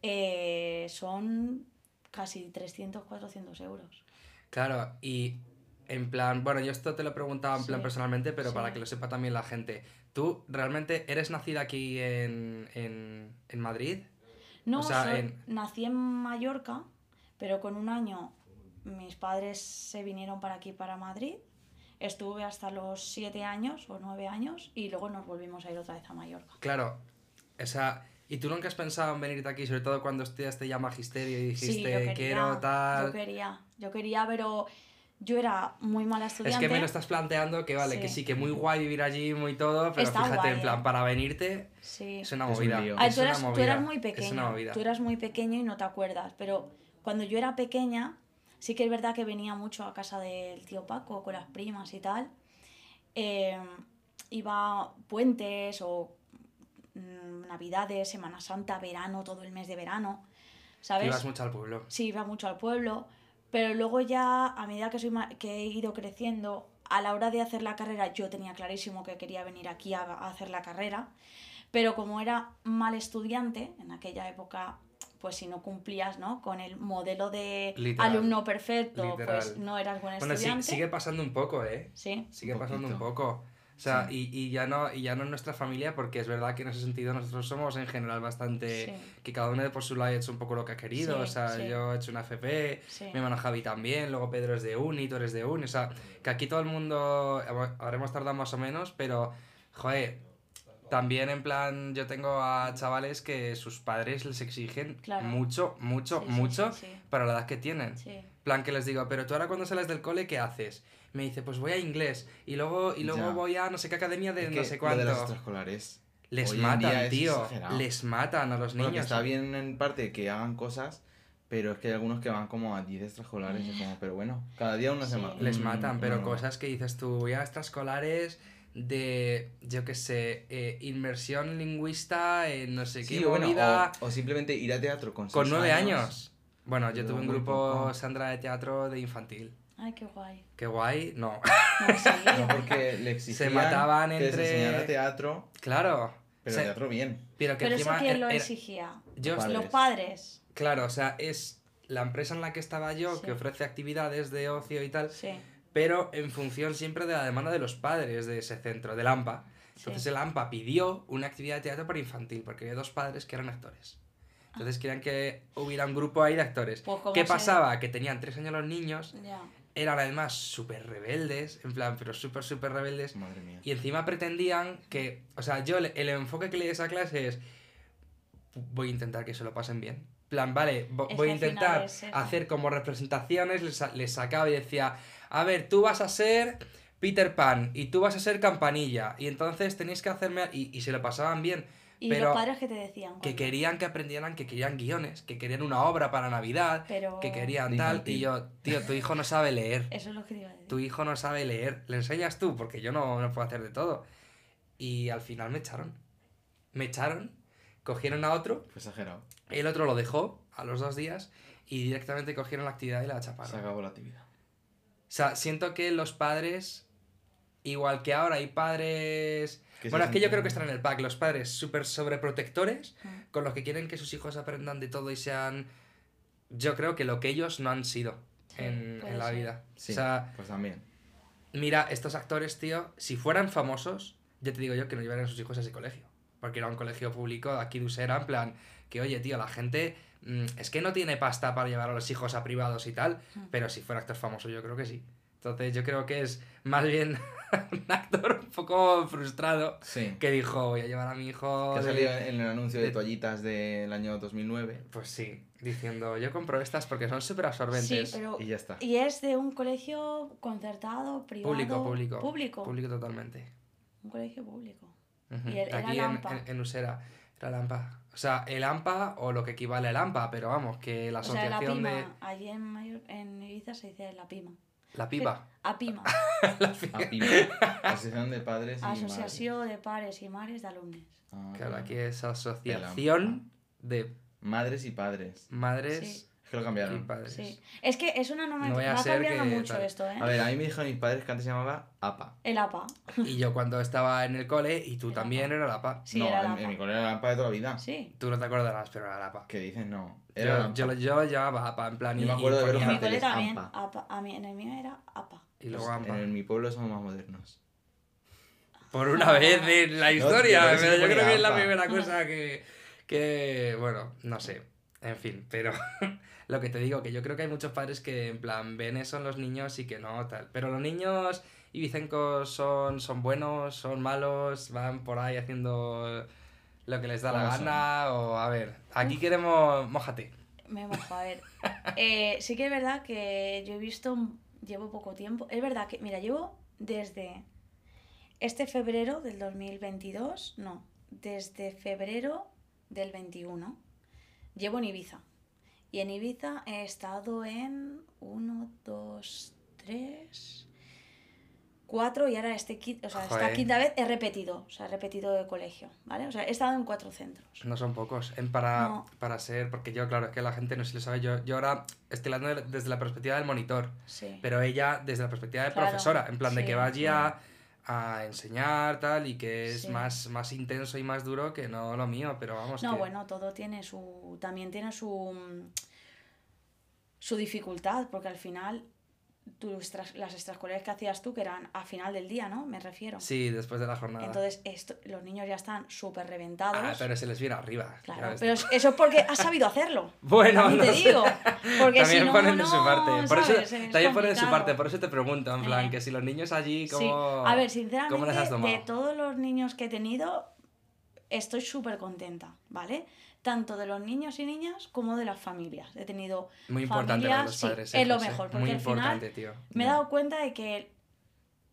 [0.03, 1.65] eh, son
[2.11, 4.05] casi 300, 400 euros.
[4.51, 5.37] Claro, y
[5.89, 8.55] en plan, bueno, yo esto te lo he preguntado en plan personalmente, pero sí.
[8.55, 9.83] para que lo sepa también la gente.
[10.13, 14.03] ¿Tú realmente eres nacida aquí en, en, en Madrid?
[14.67, 16.85] No, O sea, soy- en- nací en Mallorca,
[17.39, 18.33] pero con un año
[18.85, 21.37] mis padres se vinieron para aquí, para Madrid.
[22.00, 25.95] Estuve hasta los siete años o nueve años y luego nos volvimos a ir otra
[25.95, 26.55] vez a Mallorca.
[26.61, 26.99] Claro,
[27.61, 30.79] o sea, ¿Y tú nunca has pensado en venirte aquí, sobre todo cuando estudiaste ya
[30.79, 33.07] magisterio y Sí, dijiste, yo quería, quiero tal...
[33.09, 34.64] Yo quería, yo quería, pero
[35.21, 36.67] yo era muy mala Es estudiante.
[36.67, 38.14] que me lo estás planteando que vale, que Sí.
[38.17, 40.83] sí, que muy guay vivir allí, muy todo, pero Está fíjate, guay, en plan, ¿eh?
[40.83, 42.21] para venirte Sí.
[42.21, 42.97] es una Es un movida.
[42.97, 44.50] Ah, es tú, una eras, tú movida, eras muy Es una pequeño.
[44.50, 44.73] movida.
[44.73, 46.33] Tú eras muy pequeño y no te acuerdas.
[46.38, 46.71] Pero
[47.03, 48.17] cuando yo era pequeña,
[48.64, 51.92] sí que es verdad que venía mucho a casa del tío Paco con las primas
[51.92, 52.30] y tal.
[53.14, 53.61] Eh,
[54.30, 56.16] iba a puentes o
[56.94, 60.25] mm, navidades, Semana Santa, verano, todo el mes de verano.
[60.80, 61.09] ¿Sabes?
[61.09, 61.85] Ibas mucho al pueblo.
[61.88, 63.06] Sí, iba mucho al pueblo,
[63.50, 67.42] pero luego ya a medida que, soy que he ido creciendo, a la hora de
[67.42, 71.11] hacer la carrera yo tenía clarísimo que quería venir aquí a, a hacer la carrera,
[71.71, 74.78] pero como era mal estudiante, en aquella época,
[75.25, 76.43] pues si no cumplías ¿no?
[76.43, 78.11] con el modelo de Literal.
[78.12, 79.64] alumno perfecto, pues Literal.
[79.64, 80.66] no eras buen Bueno, sí, estudiante.
[80.66, 81.90] sigue pasando un poco, ¿eh?
[81.95, 83.43] Sí, Sigue Un pasando un poco.
[83.75, 86.54] O sea, y, y ya no, y ya no en nuestra familia, porque es verdad
[86.54, 88.85] que en ese sentido nosotros somos en general bastante...
[88.85, 88.93] Sí.
[89.23, 91.16] Que cada uno de por su lado ha hecho un poco lo que ha querido.
[91.16, 91.66] Sí, o sea, sí.
[91.69, 93.04] yo he hecho una FP, Sí.
[93.04, 95.64] mi hermano Javi también, luego Pedro es de uni, tú eres de uni.
[95.64, 95.88] O sea,
[96.23, 97.43] que aquí todo el mundo
[97.78, 99.33] habremos tardado más o menos, pero,
[99.73, 100.19] joder,
[100.91, 105.25] también en plan, yo tengo a chavales que sus padres les exigen Claro.
[105.26, 106.93] mucho, mucho, Sí, mucho sí, sí.
[107.11, 107.97] para la edad que tienen.
[107.99, 108.21] Sí.
[108.45, 110.85] plan que les digo, pero tú ahora cuando sales del cole, ¿qué haces?
[111.14, 113.31] Me dice, pues voy a inglés y luego, y luego Ya.
[113.31, 114.99] voy a no sé qué academia de Es no que sé lo cuánto.
[114.99, 116.03] de las extraescolares.
[116.29, 117.33] Les hoy en día matan, es tío.
[117.37, 117.79] exagerado.
[117.79, 119.05] Les matan a los Bueno, que niños.
[119.07, 121.03] está bien en parte que hagan cosas,
[121.49, 123.62] pero es que hay algunos que van como a 10 extraescolares.
[123.62, 125.12] y es como, pero bueno, cada día una Sí.
[125.12, 125.37] semana.
[125.41, 128.38] Les mm, matan, pero cosas que dices tú, voy a extraescolares
[128.75, 133.93] de, yo qué sé, eh, inmersión lingüista en no sé qué Sí, o, bueno, movida,
[134.00, 136.33] o, o simplemente ir a teatro con con nueve años.
[136.66, 137.95] Bueno, yo tuve un grupo, poco.
[137.95, 139.54] Sandra, de teatro de infantil.
[139.76, 140.45] Ay, qué guay.
[140.57, 141.40] Qué guay, no.
[141.87, 142.09] No, sí.
[142.38, 146.14] No, porque le exigían mataban que les entre- enseñara teatro, claro.
[146.43, 147.21] pero Se- teatro bien.
[147.37, 148.95] pero que Pero eso encima quién era- lo era- exigía.
[149.16, 149.52] yo, Padres.
[149.52, 150.43] Los padres.
[150.54, 153.23] Claro, o sea, es la empresa en la que estaba yo Sí.
[153.26, 155.31] que ofrece actividades de ocio y tal, Sí.
[155.75, 159.45] Pero en función siempre de la demanda de los padres de ese centro, del AMPA.
[159.76, 163.37] Entonces el AMPA pidió una actividad de teatro para infantil, porque había dos padres que
[163.37, 163.99] eran actores.
[164.52, 166.81] Entonces querían que hubiera un grupo ahí de actores.
[166.83, 167.78] Pues, ¿cómo ¿Qué se- pasaba?
[167.81, 169.40] Que tenían tres años los niños, Ya.
[169.75, 173.16] eran además súper rebeldes, en plan, pero súper, súper rebeldes.
[173.16, 173.59] Madre mía.
[173.64, 176.87] Y encima pretendían que, o sea, yo el, el enfoque que le di a esa
[176.87, 177.40] clase es,
[178.54, 180.07] voy a intentar que se lo pasen bien.
[180.28, 184.97] plan, vale, voy a intentar hacer como representaciones, les, les sacaba y decía,
[185.40, 186.58] a ver, tú vas a ser
[187.00, 190.49] Peter Pan y tú vas a ser Campanilla y entonces tenéis que hacerme...
[190.52, 191.66] Y, y se lo pasaban bien,
[192.00, 193.20] Y pero los padres que te decían.
[193.20, 197.32] que querían que aprendieran, que querían guiones, que querían una obra para Navidad, Pero que
[197.32, 199.86] querían tal, y yo, tío, tu hijo no sabe leer.
[199.90, 200.68] Eso es lo que te iba a decir.
[200.68, 203.70] Tu hijo no sabe leer, le enseñas tú, porque yo no, no puedo hacer de
[203.70, 204.04] todo.
[204.78, 205.92] Y al final me echaron.
[206.73, 207.30] Me echaron,
[207.82, 209.23] cogieron a otro, Fue exagerado.
[209.50, 211.30] el otro lo dejó a los dos días
[211.66, 213.50] y directamente cogieron la actividad y la chaparon.
[213.52, 214.24] Se acabó la actividad.
[215.08, 216.86] O sea, siento que los padres,
[217.62, 219.60] igual que ahora hay padres...
[219.90, 223.08] Bueno, es que yo creo que están en el pack, los padres súper sobreprotectores, Mm.
[223.30, 225.67] con los que quieren que sus hijos aprendan de todo y sean...
[226.50, 228.17] Yo creo que lo que ellos no han sido
[228.56, 229.34] en, en la ser.
[229.36, 229.62] vida.
[229.76, 230.80] Sí, O sea, pues también.
[231.52, 235.28] Mira, estos actores, tío, si fueran famosos, ya te digo yo que no llevarían a
[235.28, 236.02] sus hijos a ese colegio.
[236.40, 238.54] Porque era un colegio público de aquí de Usera, en plan,
[238.90, 239.97] que oye, tío, la gente
[240.58, 243.41] es que no tiene pasta para llevar a los hijos a privados y tal, Mm.
[243.50, 245.02] pero si fuera actor famoso, yo creo que sí.
[245.37, 247.19] Entonces, yo creo que es más bien
[247.73, 250.17] un actor un poco frustrado Sí.
[250.19, 251.75] que dijo, voy a llevar a mi hijo.
[251.75, 254.80] Que salido en el anuncio de de- toallitas del año 2009.
[254.91, 258.13] Pues sí, diciendo, yo compro estas porque son súper Sí, absorbentes.
[258.15, 258.39] pero.
[258.41, 258.78] Y ya está.
[258.80, 261.52] Y es de un colegio concertado, privado.
[261.52, 262.19] Público, público.
[262.21, 262.63] Público.
[262.65, 263.45] Público totalmente.
[264.02, 264.89] Un colegio público.
[265.47, 265.99] Y el- era Aquí
[266.47, 267.02] en Usera
[267.38, 268.00] era el AMPA.
[268.12, 271.25] O sea, el AMPA o lo que equivale al AMPA, pero vamos, que la o
[271.25, 271.90] sea, la asociación PIMA.
[271.90, 272.06] de.
[272.20, 274.52] Allí en, Mayor- en Ibiza se dice la PIMA.
[274.94, 275.49] La piba.
[275.64, 276.04] A PIMA.
[276.60, 277.26] la pi- APIMA,
[277.82, 280.68] Asociación de Padres y Asociación de Pares y Mares de.
[280.68, 281.02] Madres.
[281.32, 285.47] Ah, Claro, aquí es asociación de Madres y Padres.
[285.50, 286.28] madres Sí.
[286.45, 287.07] Es que lo cambiaron.
[287.07, 287.33] padres.
[287.35, 287.61] Sí.
[287.83, 288.93] Es que es una No nomenclatura.
[288.93, 290.17] vaya a va cambiando que mucho esto, ¿eh?
[290.21, 292.35] A ver, a mí me dijeron mis padres que antes se llamaba APA.
[292.45, 292.87] El APA.
[293.17, 295.54] Y yo cuando estaba en el cole, y tú El también APA.
[295.57, 296.02] era la APA.
[296.04, 296.76] Sí, no, era en, mi APA.
[296.76, 297.78] colegio era la APA de toda la vida.
[297.78, 298.15] Sí.
[298.19, 299.47] Tú no te acordarás, pero era la APA.
[299.49, 300.21] Que dices no.
[300.35, 300.95] Era Yo, APA.
[300.95, 302.19] yo, yo llamaba APA, en plan.
[302.19, 303.59] Yo y, me acuerdo y de ver En mi cole también.
[303.59, 304.07] APA.
[304.09, 305.43] A mí, en el mío era APA.
[305.61, 306.21] y luego Pues AMPA.
[306.21, 307.59] en mi pueblo somos más modernos.
[308.93, 311.26] Por una vez en la historia, yo creo que sí pero que yo creo ponía
[311.30, 312.65] que es la primera cosa que,
[313.09, 314.63] que, bueno, no sé,
[315.00, 315.73] en fin, pero
[316.47, 318.97] lo que te digo, que yo creo que hay muchos padres que en plan ven
[318.97, 323.76] eso en los niños y que no, tal, pero los niños ibicencos son, son buenos,
[323.76, 326.26] son malos, van por ahí haciendo
[326.87, 327.65] lo que les da la ¿Cómo son?
[327.65, 330.30] gana o a ver, aquí queremos mojate.
[330.69, 331.41] Me mojo, a ver.
[331.97, 334.17] Eh, sí que es verdad que yo he visto,
[334.67, 335.47] llevo poco tiempo.
[335.50, 337.43] Es verdad que, mira, llevo desde
[338.41, 342.47] este febrero del 2022, no, desde febrero
[342.89, 343.76] del 21,
[344.57, 345.21] llevo en Ibiza.
[345.95, 349.52] Y en Ibiza he estado en 1, 2,
[349.87, 350.67] 3,
[351.87, 355.33] 4 y ahora este, o sea, esta quinta vez he repetido, o sea, he repetido
[355.35, 356.26] de colegio, ¿vale?
[356.26, 357.47] O sea, he estado en cuatro centros.
[357.65, 358.33] No son pocos.
[358.37, 359.07] En para, No.
[359.21, 361.21] para ser, porque yo, claro, es que la gente no se lo sabe.
[361.21, 364.37] Yo, yo ahora estoy hablando de- desde la perspectiva del monitor, Sí.
[364.43, 367.39] pero ella desde la perspectiva de Claro, profesora, en plan de sí, que vaya
[367.87, 369.89] a enseñar tal y que es Sí.
[369.91, 372.83] más, más intenso y más duro que no lo mío, pero vamos.
[372.83, 374.37] No, que- bueno, todo tiene su.
[374.41, 375.69] También tiene su.
[377.26, 378.84] Su dificultad, porque al final.
[379.58, 382.65] tus tras- las extraescolares que hacías tú, que eran a final del día, ¿no?
[382.65, 383.21] Me refiero.
[383.21, 384.25] Sí, después de la jornada.
[384.25, 386.78] Entonces, esto, los niños ya están súper reventados.
[386.82, 387.95] ah, pero se les viene arriba.
[388.04, 390.10] Claro, pero es- eso es porque has sabido hacerlo.
[390.23, 391.08] Bueno, no te sé.
[391.08, 391.23] digo.
[391.78, 393.28] Porque también si no, ponen de no, su parte.
[393.28, 393.71] Por eso, ¿sabes?
[393.73, 394.75] Es también ponen de su parte.
[394.75, 395.91] Por eso te pregunto, en plan, Eh.
[395.91, 396.95] que si los niños allí, Sí.
[396.95, 397.69] ¿cómo, A ver,
[398.08, 398.73] ¿cómo les has sinceramente, tomado?
[398.73, 400.47] de todos los niños que he tenido,
[401.28, 403.04] estoy súper contenta, ¿vale?
[403.45, 405.95] Tanto de los niños y niñas como de las familias.
[405.97, 407.95] He tenido Muy importante lo de familias, los sí, padres.
[407.95, 409.52] es lo mejor, porque Muy al final importante, tío.
[409.75, 409.93] me he Ya.
[409.93, 410.91] dado cuenta de que,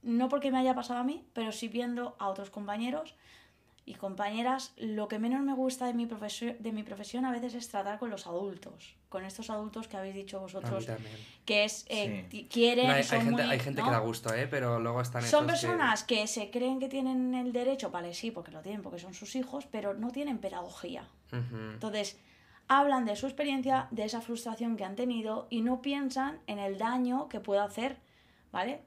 [0.04, 3.16] no porque me haya pasado a mí, pero sí viendo a otros compañeros
[3.92, 7.54] y compañeras, lo que menos me gusta de mi, profesio- de mi profesión a veces
[7.56, 11.16] es tratar con los adultos, con estos adultos que habéis dicho A mí vosotros, también.
[11.46, 12.48] que es, eh, Sí.
[12.50, 13.88] quieren, No, hay, hay son gente, muy- hay gente ¿no?
[13.88, 14.48] que da gusto, ¿eh?
[14.48, 16.26] Pero luego están Son que- personas que...
[16.28, 19.68] se creen que tienen el derecho, vale, sí, porque lo tienen, porque son sus hijos,
[19.70, 21.04] pero no tienen pedagogía.
[21.32, 22.18] Entonces,
[22.68, 26.78] hablan de su experiencia, de esa frustración que han tenido y no piensan en el
[26.78, 27.98] daño que puede hacer,
[28.52, 28.82] ¿vale?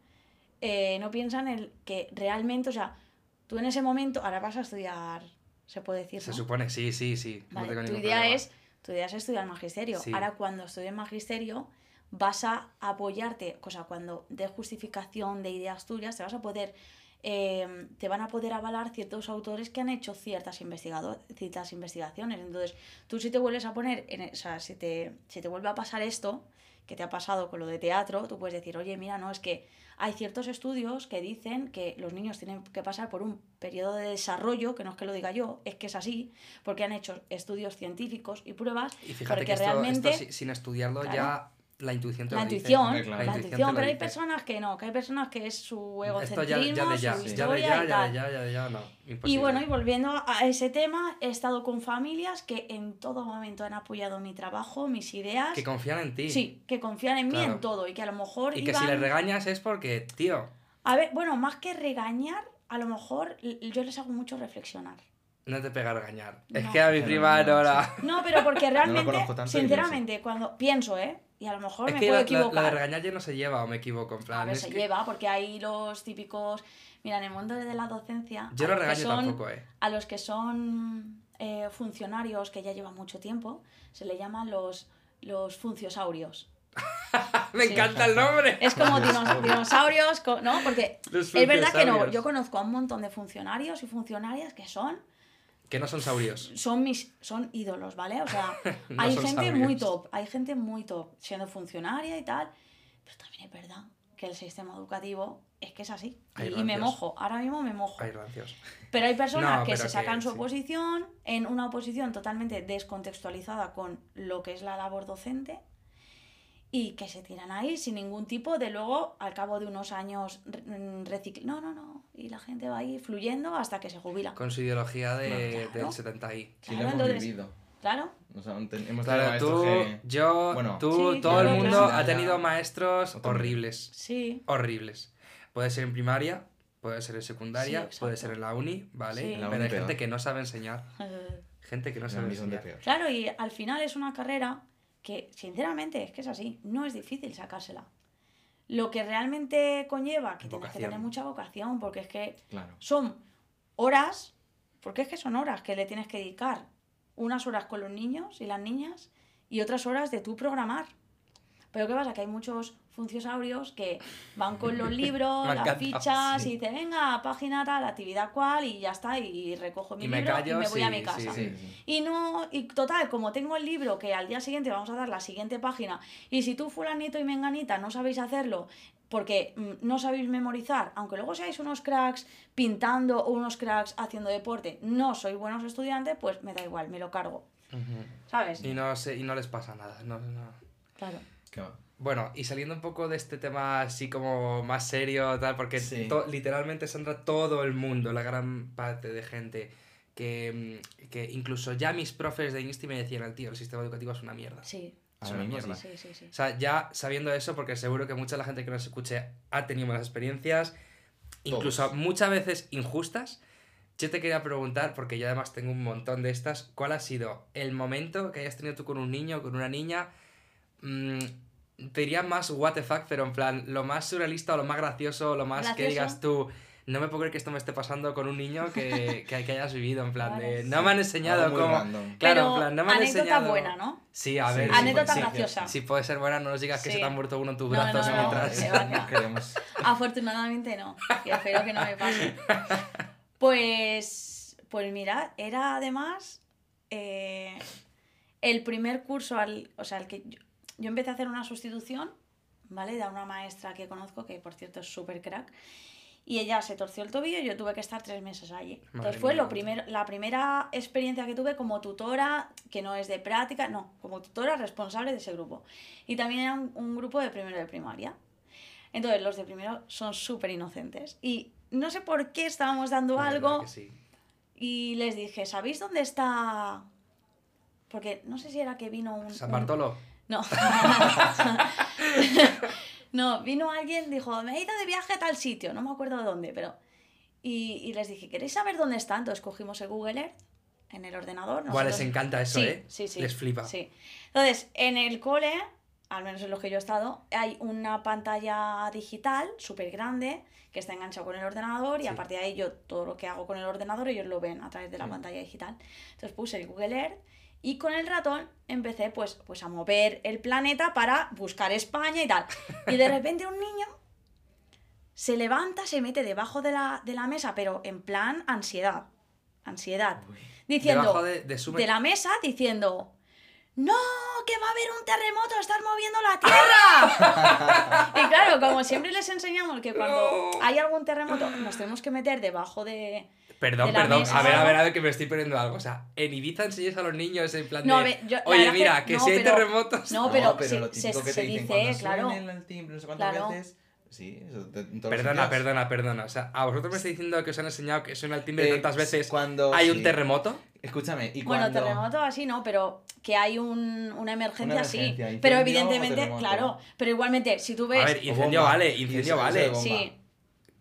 [0.62, 2.96] Eh, no piensan en que realmente, o sea,
[3.46, 5.22] tú en ese momento, ahora vas a estudiar,
[5.66, 7.44] se puede decir, Se supone, sí, sí, sí.
[7.50, 8.34] no Vale, tengo tu idea problema.
[8.36, 8.50] es
[8.82, 9.98] tu idea es estudiar magisterio.
[10.00, 10.12] Sí.
[10.12, 11.68] Ahora cuando estudies magisterio
[12.10, 16.74] vas a apoyarte, o sea, cuando des justificación de ideas tuyas, te vas a poder
[17.26, 22.38] eh, te van a poder avalar ciertos autores que han hecho ciertas, investigado- ciertas investigaciones.
[22.38, 22.74] Entonces,
[23.06, 25.70] tú si te vuelves a poner, en, e- o sea, si te, si te vuelve
[25.70, 26.44] a pasar esto,
[26.86, 29.38] que te ha pasado con lo de teatro, tú puedes decir, oye, mira, no, es
[29.40, 33.94] que hay ciertos estudios que dicen que los niños tienen que pasar por un periodo
[33.94, 36.92] de desarrollo, que no es que lo diga yo, es que es así, porque han
[36.92, 41.16] hecho estudios científicos y pruebas, Y fíjate porque que esto, realmente esto sin estudiarlo Claro.
[41.16, 42.56] ya la intuición te la lo dice.
[42.58, 43.10] intuición, hombre, claro.
[43.10, 44.04] la La intuición, intuición te lo pero hay dice.
[44.04, 47.18] personas que no, que hay personas que es su egocentrismo, ya, ya de ya, su
[47.18, 48.12] ya de historia ya, y ya de tal.
[48.12, 48.78] ya, ya de ya, no.
[49.24, 53.64] Y bueno, y volviendo a ese tema, he estado con familias que en todo momento
[53.64, 55.48] han apoyado mi trabajo, mis ideas.
[55.54, 56.30] Que confían en ti.
[56.30, 57.52] Sí, que confían en mí Claro.
[57.54, 60.06] en todo y que a lo mejor Y que si iban- les regañas es porque,
[60.16, 60.48] tío,
[60.84, 64.96] A ver, bueno, más que regañar, a lo mejor yo les hago mucho reflexionar.
[65.46, 66.42] no te pega a regañar.
[66.54, 66.72] Es No.
[66.72, 67.94] que a mi Pero prima no, no la...
[68.02, 69.12] No, pero porque realmente,
[69.46, 71.18] sinceramente, cuando pienso, ¿eh?
[71.38, 72.64] Y a lo mejor Es me que puedo la, la- la equivocar.
[72.64, 74.14] de regañar ya no se lleva o me equivoco.
[74.16, 76.62] En plan, a ver, se que lleva, porque hay los típicos.
[77.02, 78.50] Mira, en el mundo de la docencia.
[78.54, 79.62] Yo no regaño son- tampoco, eh.
[79.80, 84.86] A los que son eh, funcionarios que ya llevan mucho tiempo, se le llaman los,
[85.20, 86.48] los funciosaurios.
[87.52, 87.72] Me Sí.
[87.72, 88.56] encanta el nombre.
[88.60, 90.60] Es como dinos- dinosaurios, ¿no?
[90.64, 92.10] Porque es verdad que no.
[92.10, 94.98] Yo conozco a un montón de funcionarios y funcionarias que son
[95.68, 96.52] Que no son saurios.
[96.54, 98.22] son mis son ídolos, ¿vale?
[98.22, 98.52] O sea,
[98.90, 99.54] No hay gente sabios.
[99.58, 102.50] muy top, hay gente muy top siendo funcionaria y tal,
[103.04, 103.84] pero también es verdad
[104.16, 106.20] que el sistema educativo es que es así.
[106.34, 106.80] Hay Y, y me rancios.
[106.80, 107.96] mojo, ahora mismo me mojo.
[108.02, 108.54] Ay, rancios.
[108.92, 110.34] Pero hay personas No, que se que sacan su sí.
[110.34, 115.58] oposición en una oposición totalmente descontextualizada con lo que es la labor docente
[116.70, 120.40] y que se tiran ahí sin ningún tipo de luego, al cabo de unos años,
[121.04, 121.46] reciclar.
[121.46, 122.03] No, no, no.
[122.16, 124.34] Y la gente va ahí fluyendo hasta que se jubila.
[124.34, 125.86] Con su ideología de, Claro.
[125.88, 126.42] del 70 y.
[126.44, 127.52] Sí, Claro, lo hemos entonces- vivido.
[127.80, 128.12] Claro.
[128.34, 131.76] O sea, ten- hemos Claro, tú, que- yo, Bueno, tú, Sí, todo claro, el mundo
[131.78, 131.92] claro.
[131.96, 133.90] ha tenido maestros horribles.
[133.92, 134.42] Sí.
[134.46, 135.12] Horribles.
[135.52, 136.44] Puede ser en primaria,
[136.80, 137.98] puede ser en Sí, secundaria, exacto.
[138.00, 139.20] puede ser en la uni, ¿vale?
[139.22, 139.32] Sí.
[139.34, 139.98] En la Pero uni hay gente peor.
[139.98, 140.84] que no sabe enseñar.
[141.60, 142.62] Gente que no en sabe enseñar.
[142.62, 142.78] peor.
[142.78, 144.62] Claro, y al final es una carrera
[145.02, 146.60] que, sinceramente, es que es así.
[146.62, 147.84] No es difícil sacársela.
[148.68, 152.74] Lo que realmente conlleva que tienes que tener mucha vocación, porque es que Claro.
[152.78, 153.16] son
[153.76, 154.34] horas,
[154.80, 156.66] porque es que son horas que le tienes que dedicar.
[157.16, 159.10] Unas horas con los niños y las niñas
[159.48, 160.86] y otras horas de tú programar.
[161.70, 162.12] Pero ¿qué pasa?
[162.14, 163.98] Que hay muchos funcionarios que
[164.36, 166.50] van con los libros, Me las encanta, fichas sí.
[166.50, 170.18] y dicen, venga, página tal, actividad cual y ya está, y recojo mi Y me
[170.18, 171.32] libro callo, y me voy a mi casa.
[171.32, 171.82] Sí, sí.
[171.86, 175.08] Y no, y total, como tengo el libro que al día siguiente vamos a dar
[175.08, 178.68] la siguiente página, y si tú fulanito y menganita no sabéis hacerlo,
[179.08, 184.30] porque mm, no sabéis memorizar, aunque luego seáis unos cracks pintando o unos cracks haciendo
[184.30, 187.44] deporte, no sois buenos estudiantes, pues me da igual, me lo cargo.
[188.28, 188.62] ¿Sabes?
[188.64, 190.00] Y no, sé, y no les pasa nada.
[190.04, 190.48] No, no.
[190.96, 191.18] Claro.
[191.50, 191.72] ¿Qué va?
[192.04, 196.06] Bueno, y saliendo un poco de este tema así como más serio, tal, porque Sí.
[196.06, 199.70] to- literalmente, Sandra, todo el mundo, la gran parte de gente,
[200.14, 204.12] que, mm, que incluso ya mis profes de Insti me decían, tío, el sistema educativo
[204.12, 204.62] es una mierda.
[204.64, 205.74] Sí, Es una mismo mierda.
[205.76, 205.88] sí.
[205.92, 206.26] sí, sí, sí.
[206.30, 209.24] O sea, ya sabiendo eso, porque seguro que mucha de la gente que nos escuche
[209.50, 210.76] ha tenido malas experiencias,
[211.42, 211.96] incluso Todos.
[211.96, 213.40] muchas veces injustas.
[213.96, 217.46] Yo te quería preguntar, porque yo además tengo un montón de estas, ¿cuál ha sido
[217.54, 220.08] el momento que hayas tenido tú con un niño o con una niña?
[220.82, 221.18] mm,
[221.92, 224.76] te diría más what the fuck, pero en plan, lo más surrealista o lo más
[224.76, 226.48] gracioso, lo más que digas tú,
[226.86, 229.52] no me puedo creer que esto me esté pasando con un niño que, que, que
[229.52, 231.78] hayas vivido, en plan de, no me han enseñado Algo cómo...
[231.78, 233.48] Claro, Pero en plan, no me han anécdota enseñado...
[233.48, 234.00] buena, ¿no?
[234.12, 234.70] Sí, a ver.
[234.70, 235.68] sí, Anécdota sí, graciosa.
[235.68, 237.70] Si puede ser buena, no nos digas que se te han muerto uno en tus
[237.70, 238.30] No, brazos no, no,
[238.88, 239.54] mientras.
[239.84, 240.96] Afortunadamente no.
[241.24, 242.34] Y espero que no me pase.
[243.38, 246.40] Pues, pues mira, era además
[246.88, 247.58] eh,
[248.40, 250.38] el primer curso al, o sea, el que yo,
[250.78, 252.10] yo empecé a hacer una sustitución,
[252.68, 252.96] ¿vale?
[252.96, 255.52] De una maestra que conozco, que por cierto es súper crack.
[256.26, 258.76] Y ella se torció el tobillo y yo tuve que estar tres meses allí.
[258.76, 263.08] Madre Entonces fue lo primer, la primera experiencia que tuve como tutora, que no es
[263.08, 265.64] de práctica, no, como tutora responsable de ese grupo.
[266.06, 268.14] Y también era un, un grupo de primero de primaria.
[268.94, 271.18] Entonces los de primero son súper inocentes.
[271.20, 273.90] Y no sé por qué estábamos dando La algo sí.
[274.56, 276.84] y les dije, ¿sabéis dónde está...?
[277.90, 279.30] Porque no sé si era que vino un...
[279.34, 279.96] San un- Bartolo.
[280.28, 280.42] No.
[283.12, 286.18] no, vino alguien, dijo, me he ido de viaje a tal sitio, no me acuerdo
[286.18, 286.74] de dónde, pero...
[287.42, 289.16] Y, y les dije, ¿queréis saber dónde está?
[289.16, 290.34] Entonces cogimos el Google Earth
[290.90, 291.62] en el ordenador.
[291.64, 292.84] Buah, les nosotros- encanta eso, Sí, ¿eh?
[292.88, 293.20] Sí, sí.
[293.20, 293.64] Les flipa.
[293.64, 293.92] Sí.
[294.28, 295.52] Entonces, en el cole,
[296.08, 300.80] al menos en los que yo he estado, hay una pantalla digital súper grande que
[300.80, 302.08] está enganchada con el ordenador y Sí.
[302.08, 304.62] a partir de ahí yo todo lo que hago con el ordenador ellos lo ven
[304.62, 305.76] a través de la pantalla digital.
[306.14, 307.18] Entonces puse el Google Earth
[307.64, 312.28] y con el ratón empecé pues, pues a mover el planeta para buscar España y
[312.28, 312.44] tal.
[312.86, 313.86] Y de repente un niño
[315.14, 319.04] se levanta, se mete debajo de la, de la mesa, pero en plan ansiedad.
[319.64, 320.20] Ansiedad.
[320.28, 320.36] Uy.
[320.68, 321.72] Diciendo Debajo de, de su...
[321.72, 323.12] de la mesa diciendo
[323.76, 323.94] ¡No!
[324.46, 325.54] ¡Que va a haber un terremoto!
[325.58, 328.12] ¡Estás moviendo la tierra!
[328.24, 330.62] y claro, como siempre les enseñamos que cuando No.
[330.62, 333.26] hay algún terremoto nos tenemos que meter debajo de...
[333.70, 334.20] Perdón, perdón.
[334.20, 335.76] mesa, A ver, a ver, a ver, que me estoy perdiendo algo.
[335.76, 338.04] O sea, en Ibiza enseñas a los niños en plan No, de...
[338.04, 340.12] ver, yo- Oye, mira, que- que no, si hay pero- terremotos...
[340.12, 342.30] No, pero, pero se, lo se- típico que se te dicen dice, claro.
[342.30, 343.48] el timbre no sé cuántas Claro.
[343.48, 343.76] veces.
[344.10, 344.68] Sí, eso,
[345.10, 346.24] Perdona, perdona, perdona.
[346.24, 348.68] O sea, a vosotros me estáis diciendo que os han enseñado que suena el timbre
[348.68, 349.26] Eh, tantas veces.
[349.28, 349.90] cuando ¿Hay sí.
[349.96, 350.56] un terremoto?
[350.82, 355.16] Escúchame, y Bueno, terremoto así no, pero que hay un, una emergencia, Una sí.
[355.40, 358.02] Pero evidentemente, claro, pero igualmente, si tú ves...
[358.02, 359.74] A ver, incendio vale, incendio vale.
[359.74, 360.12] sí,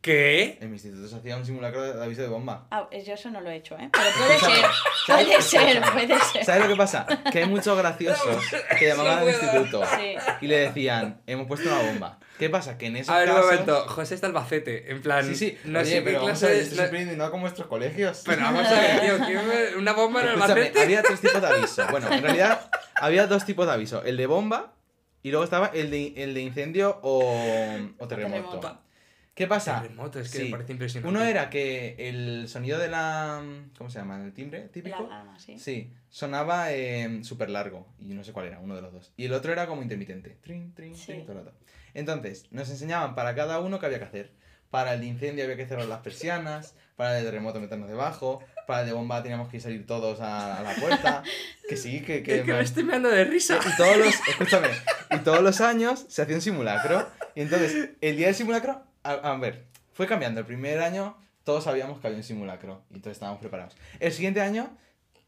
[0.04, 0.58] ¿Qué?
[0.60, 2.68] En mi instituto se hacía un simulacro de aviso de bomba.
[2.72, 3.90] Ah, yo eso no lo he hecho, ¿eh?
[3.90, 4.66] Pero puede ser,
[5.08, 6.44] puede ser, puede ser.
[6.44, 7.08] ¿Sabes lo que pasa?
[7.32, 8.44] Que hay muchos graciosos
[8.80, 10.16] que llamaban al instituto Sí.
[10.42, 12.20] y le decían, hemos puesto una bomba.
[12.38, 12.78] ¿Qué pasa?
[12.78, 13.52] Que en esos A ver, un casos...
[13.52, 13.86] momento.
[13.88, 14.92] José está Albacete.
[14.92, 15.26] En plan.
[15.26, 15.58] Sí, sí.
[15.64, 18.24] No sé pero vamos a ver, estoy no- con vuestros colegios.
[18.26, 19.26] Pero vamos a ver, tío.
[19.26, 20.82] ¿quién me- ¿Una bomba en Escúchame, Albacete?
[20.82, 21.88] había tres tipos de aviso.
[21.92, 24.04] Bueno, en realidad había dos tipos de aviso.
[24.04, 24.74] El de bomba
[25.22, 27.20] y luego estaba el de, el de incendio o,
[28.00, 28.60] o terremoto.
[28.60, 28.83] terremoto.
[29.36, 29.82] ¿Qué pasa?
[29.82, 30.44] Terremoto, es que Sí.
[30.46, 31.10] me parece impresionante.
[31.10, 33.42] Uno era que el sonido de la...
[33.78, 34.24] ¿Cómo se llama?
[34.24, 34.98] ¿El timbre La típico?
[35.06, 35.58] alarma, sí.
[35.58, 36.68] Sí, sonaba
[37.24, 39.12] súper largo y no sé cuál era, uno de los dos.
[39.18, 40.38] Y el otro era como intermitente.
[40.44, 41.08] Trin, trin, Sí.
[41.08, 41.58] trin, todo el rato.
[41.96, 44.32] Entonces, nos enseñaban para cada uno qué había que hacer.
[44.70, 48.40] Para el de incendio había que cerrar las persianas, para el de terremoto meternos debajo,
[48.68, 51.24] para el de bomba teníamos que salir todos a, a la puerta.
[51.70, 52.22] Que sí, que...
[52.24, 53.58] que, Es que me estoy meando de risa.
[53.58, 54.68] y todos los, escúchame,
[55.12, 57.08] y todos los años se hacía un simulacro.
[57.36, 60.40] Y entonces, el día del simulacro, a, a ver, fue cambiando.
[60.40, 63.76] El primer año todos sabíamos que había un simulacro y entonces estábamos preparados.
[64.00, 64.76] El siguiente año,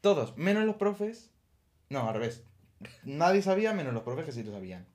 [0.00, 1.30] todos, menos los profes,
[1.88, 2.42] no, al revés.
[3.04, 4.86] Nadie sabía menos los profes que sí lo sabían.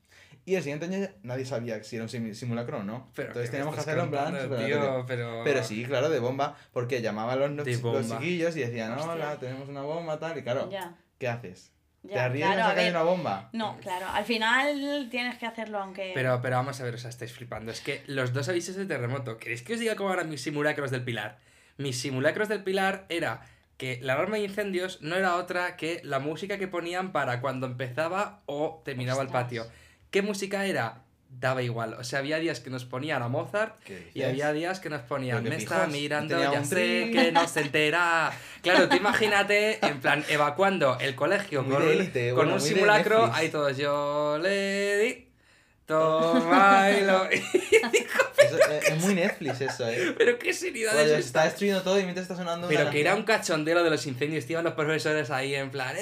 [0.46, 3.10] Y el siguiente año nadie sabía si era un sim- simulacro o no.
[3.16, 4.34] Pero entonces ¿qué me teníamos que hacerlo en plan
[4.66, 5.42] tío, pero...
[5.44, 9.12] Pero sí, claro, de bomba, porque llamaban a los, los chiquillos y decían, Hostia.
[9.12, 11.72] hola, tenemos una bomba, tal, y claro, Ya, ¿qué haces?
[12.08, 12.92] ¿Te arriesgas Claro, a ver.
[12.92, 13.50] una bomba?
[13.54, 14.08] No, claro.
[14.10, 16.12] Al final tienes que hacerlo aunque...
[16.14, 17.72] Pero, pero vamos a ver, o sea, estáis flipando.
[17.72, 20.90] Es que los dos avisos de terremoto, ¿queréis que os diga cómo eran mis simulacros
[20.92, 21.38] del Pilar?
[21.78, 23.42] Mis simulacros del Pilar era
[23.78, 27.68] que la alarma de incendios no era otra que la música que ponían para cuando
[27.68, 29.66] empezaba o terminaba el patio.
[30.12, 31.02] ¿Qué música era?
[31.40, 31.96] Daba igual.
[31.96, 35.02] O sea, había días que nos ponían a Mozart ¿Qué y había días que nos
[35.02, 38.32] ponían, me está mirando, ya un sé que no se entera.
[38.62, 43.32] Claro, tú imagínate, en plan, evacuando el colegio Muy con élite, con bueno, un simulacro,
[43.34, 45.31] ahí todos, yo le di.
[45.86, 47.30] Toma y lo...
[47.30, 50.16] Eso, eh, es muy Netflix eso, eh.
[50.18, 51.40] Pero qué seriedad Cuando es se esta.
[51.40, 53.58] está destruyendo todo y mientras está sonando Pero una que era un canción.
[53.58, 55.96] cachondeo de los incendios, tío, los profesores ahí en plan,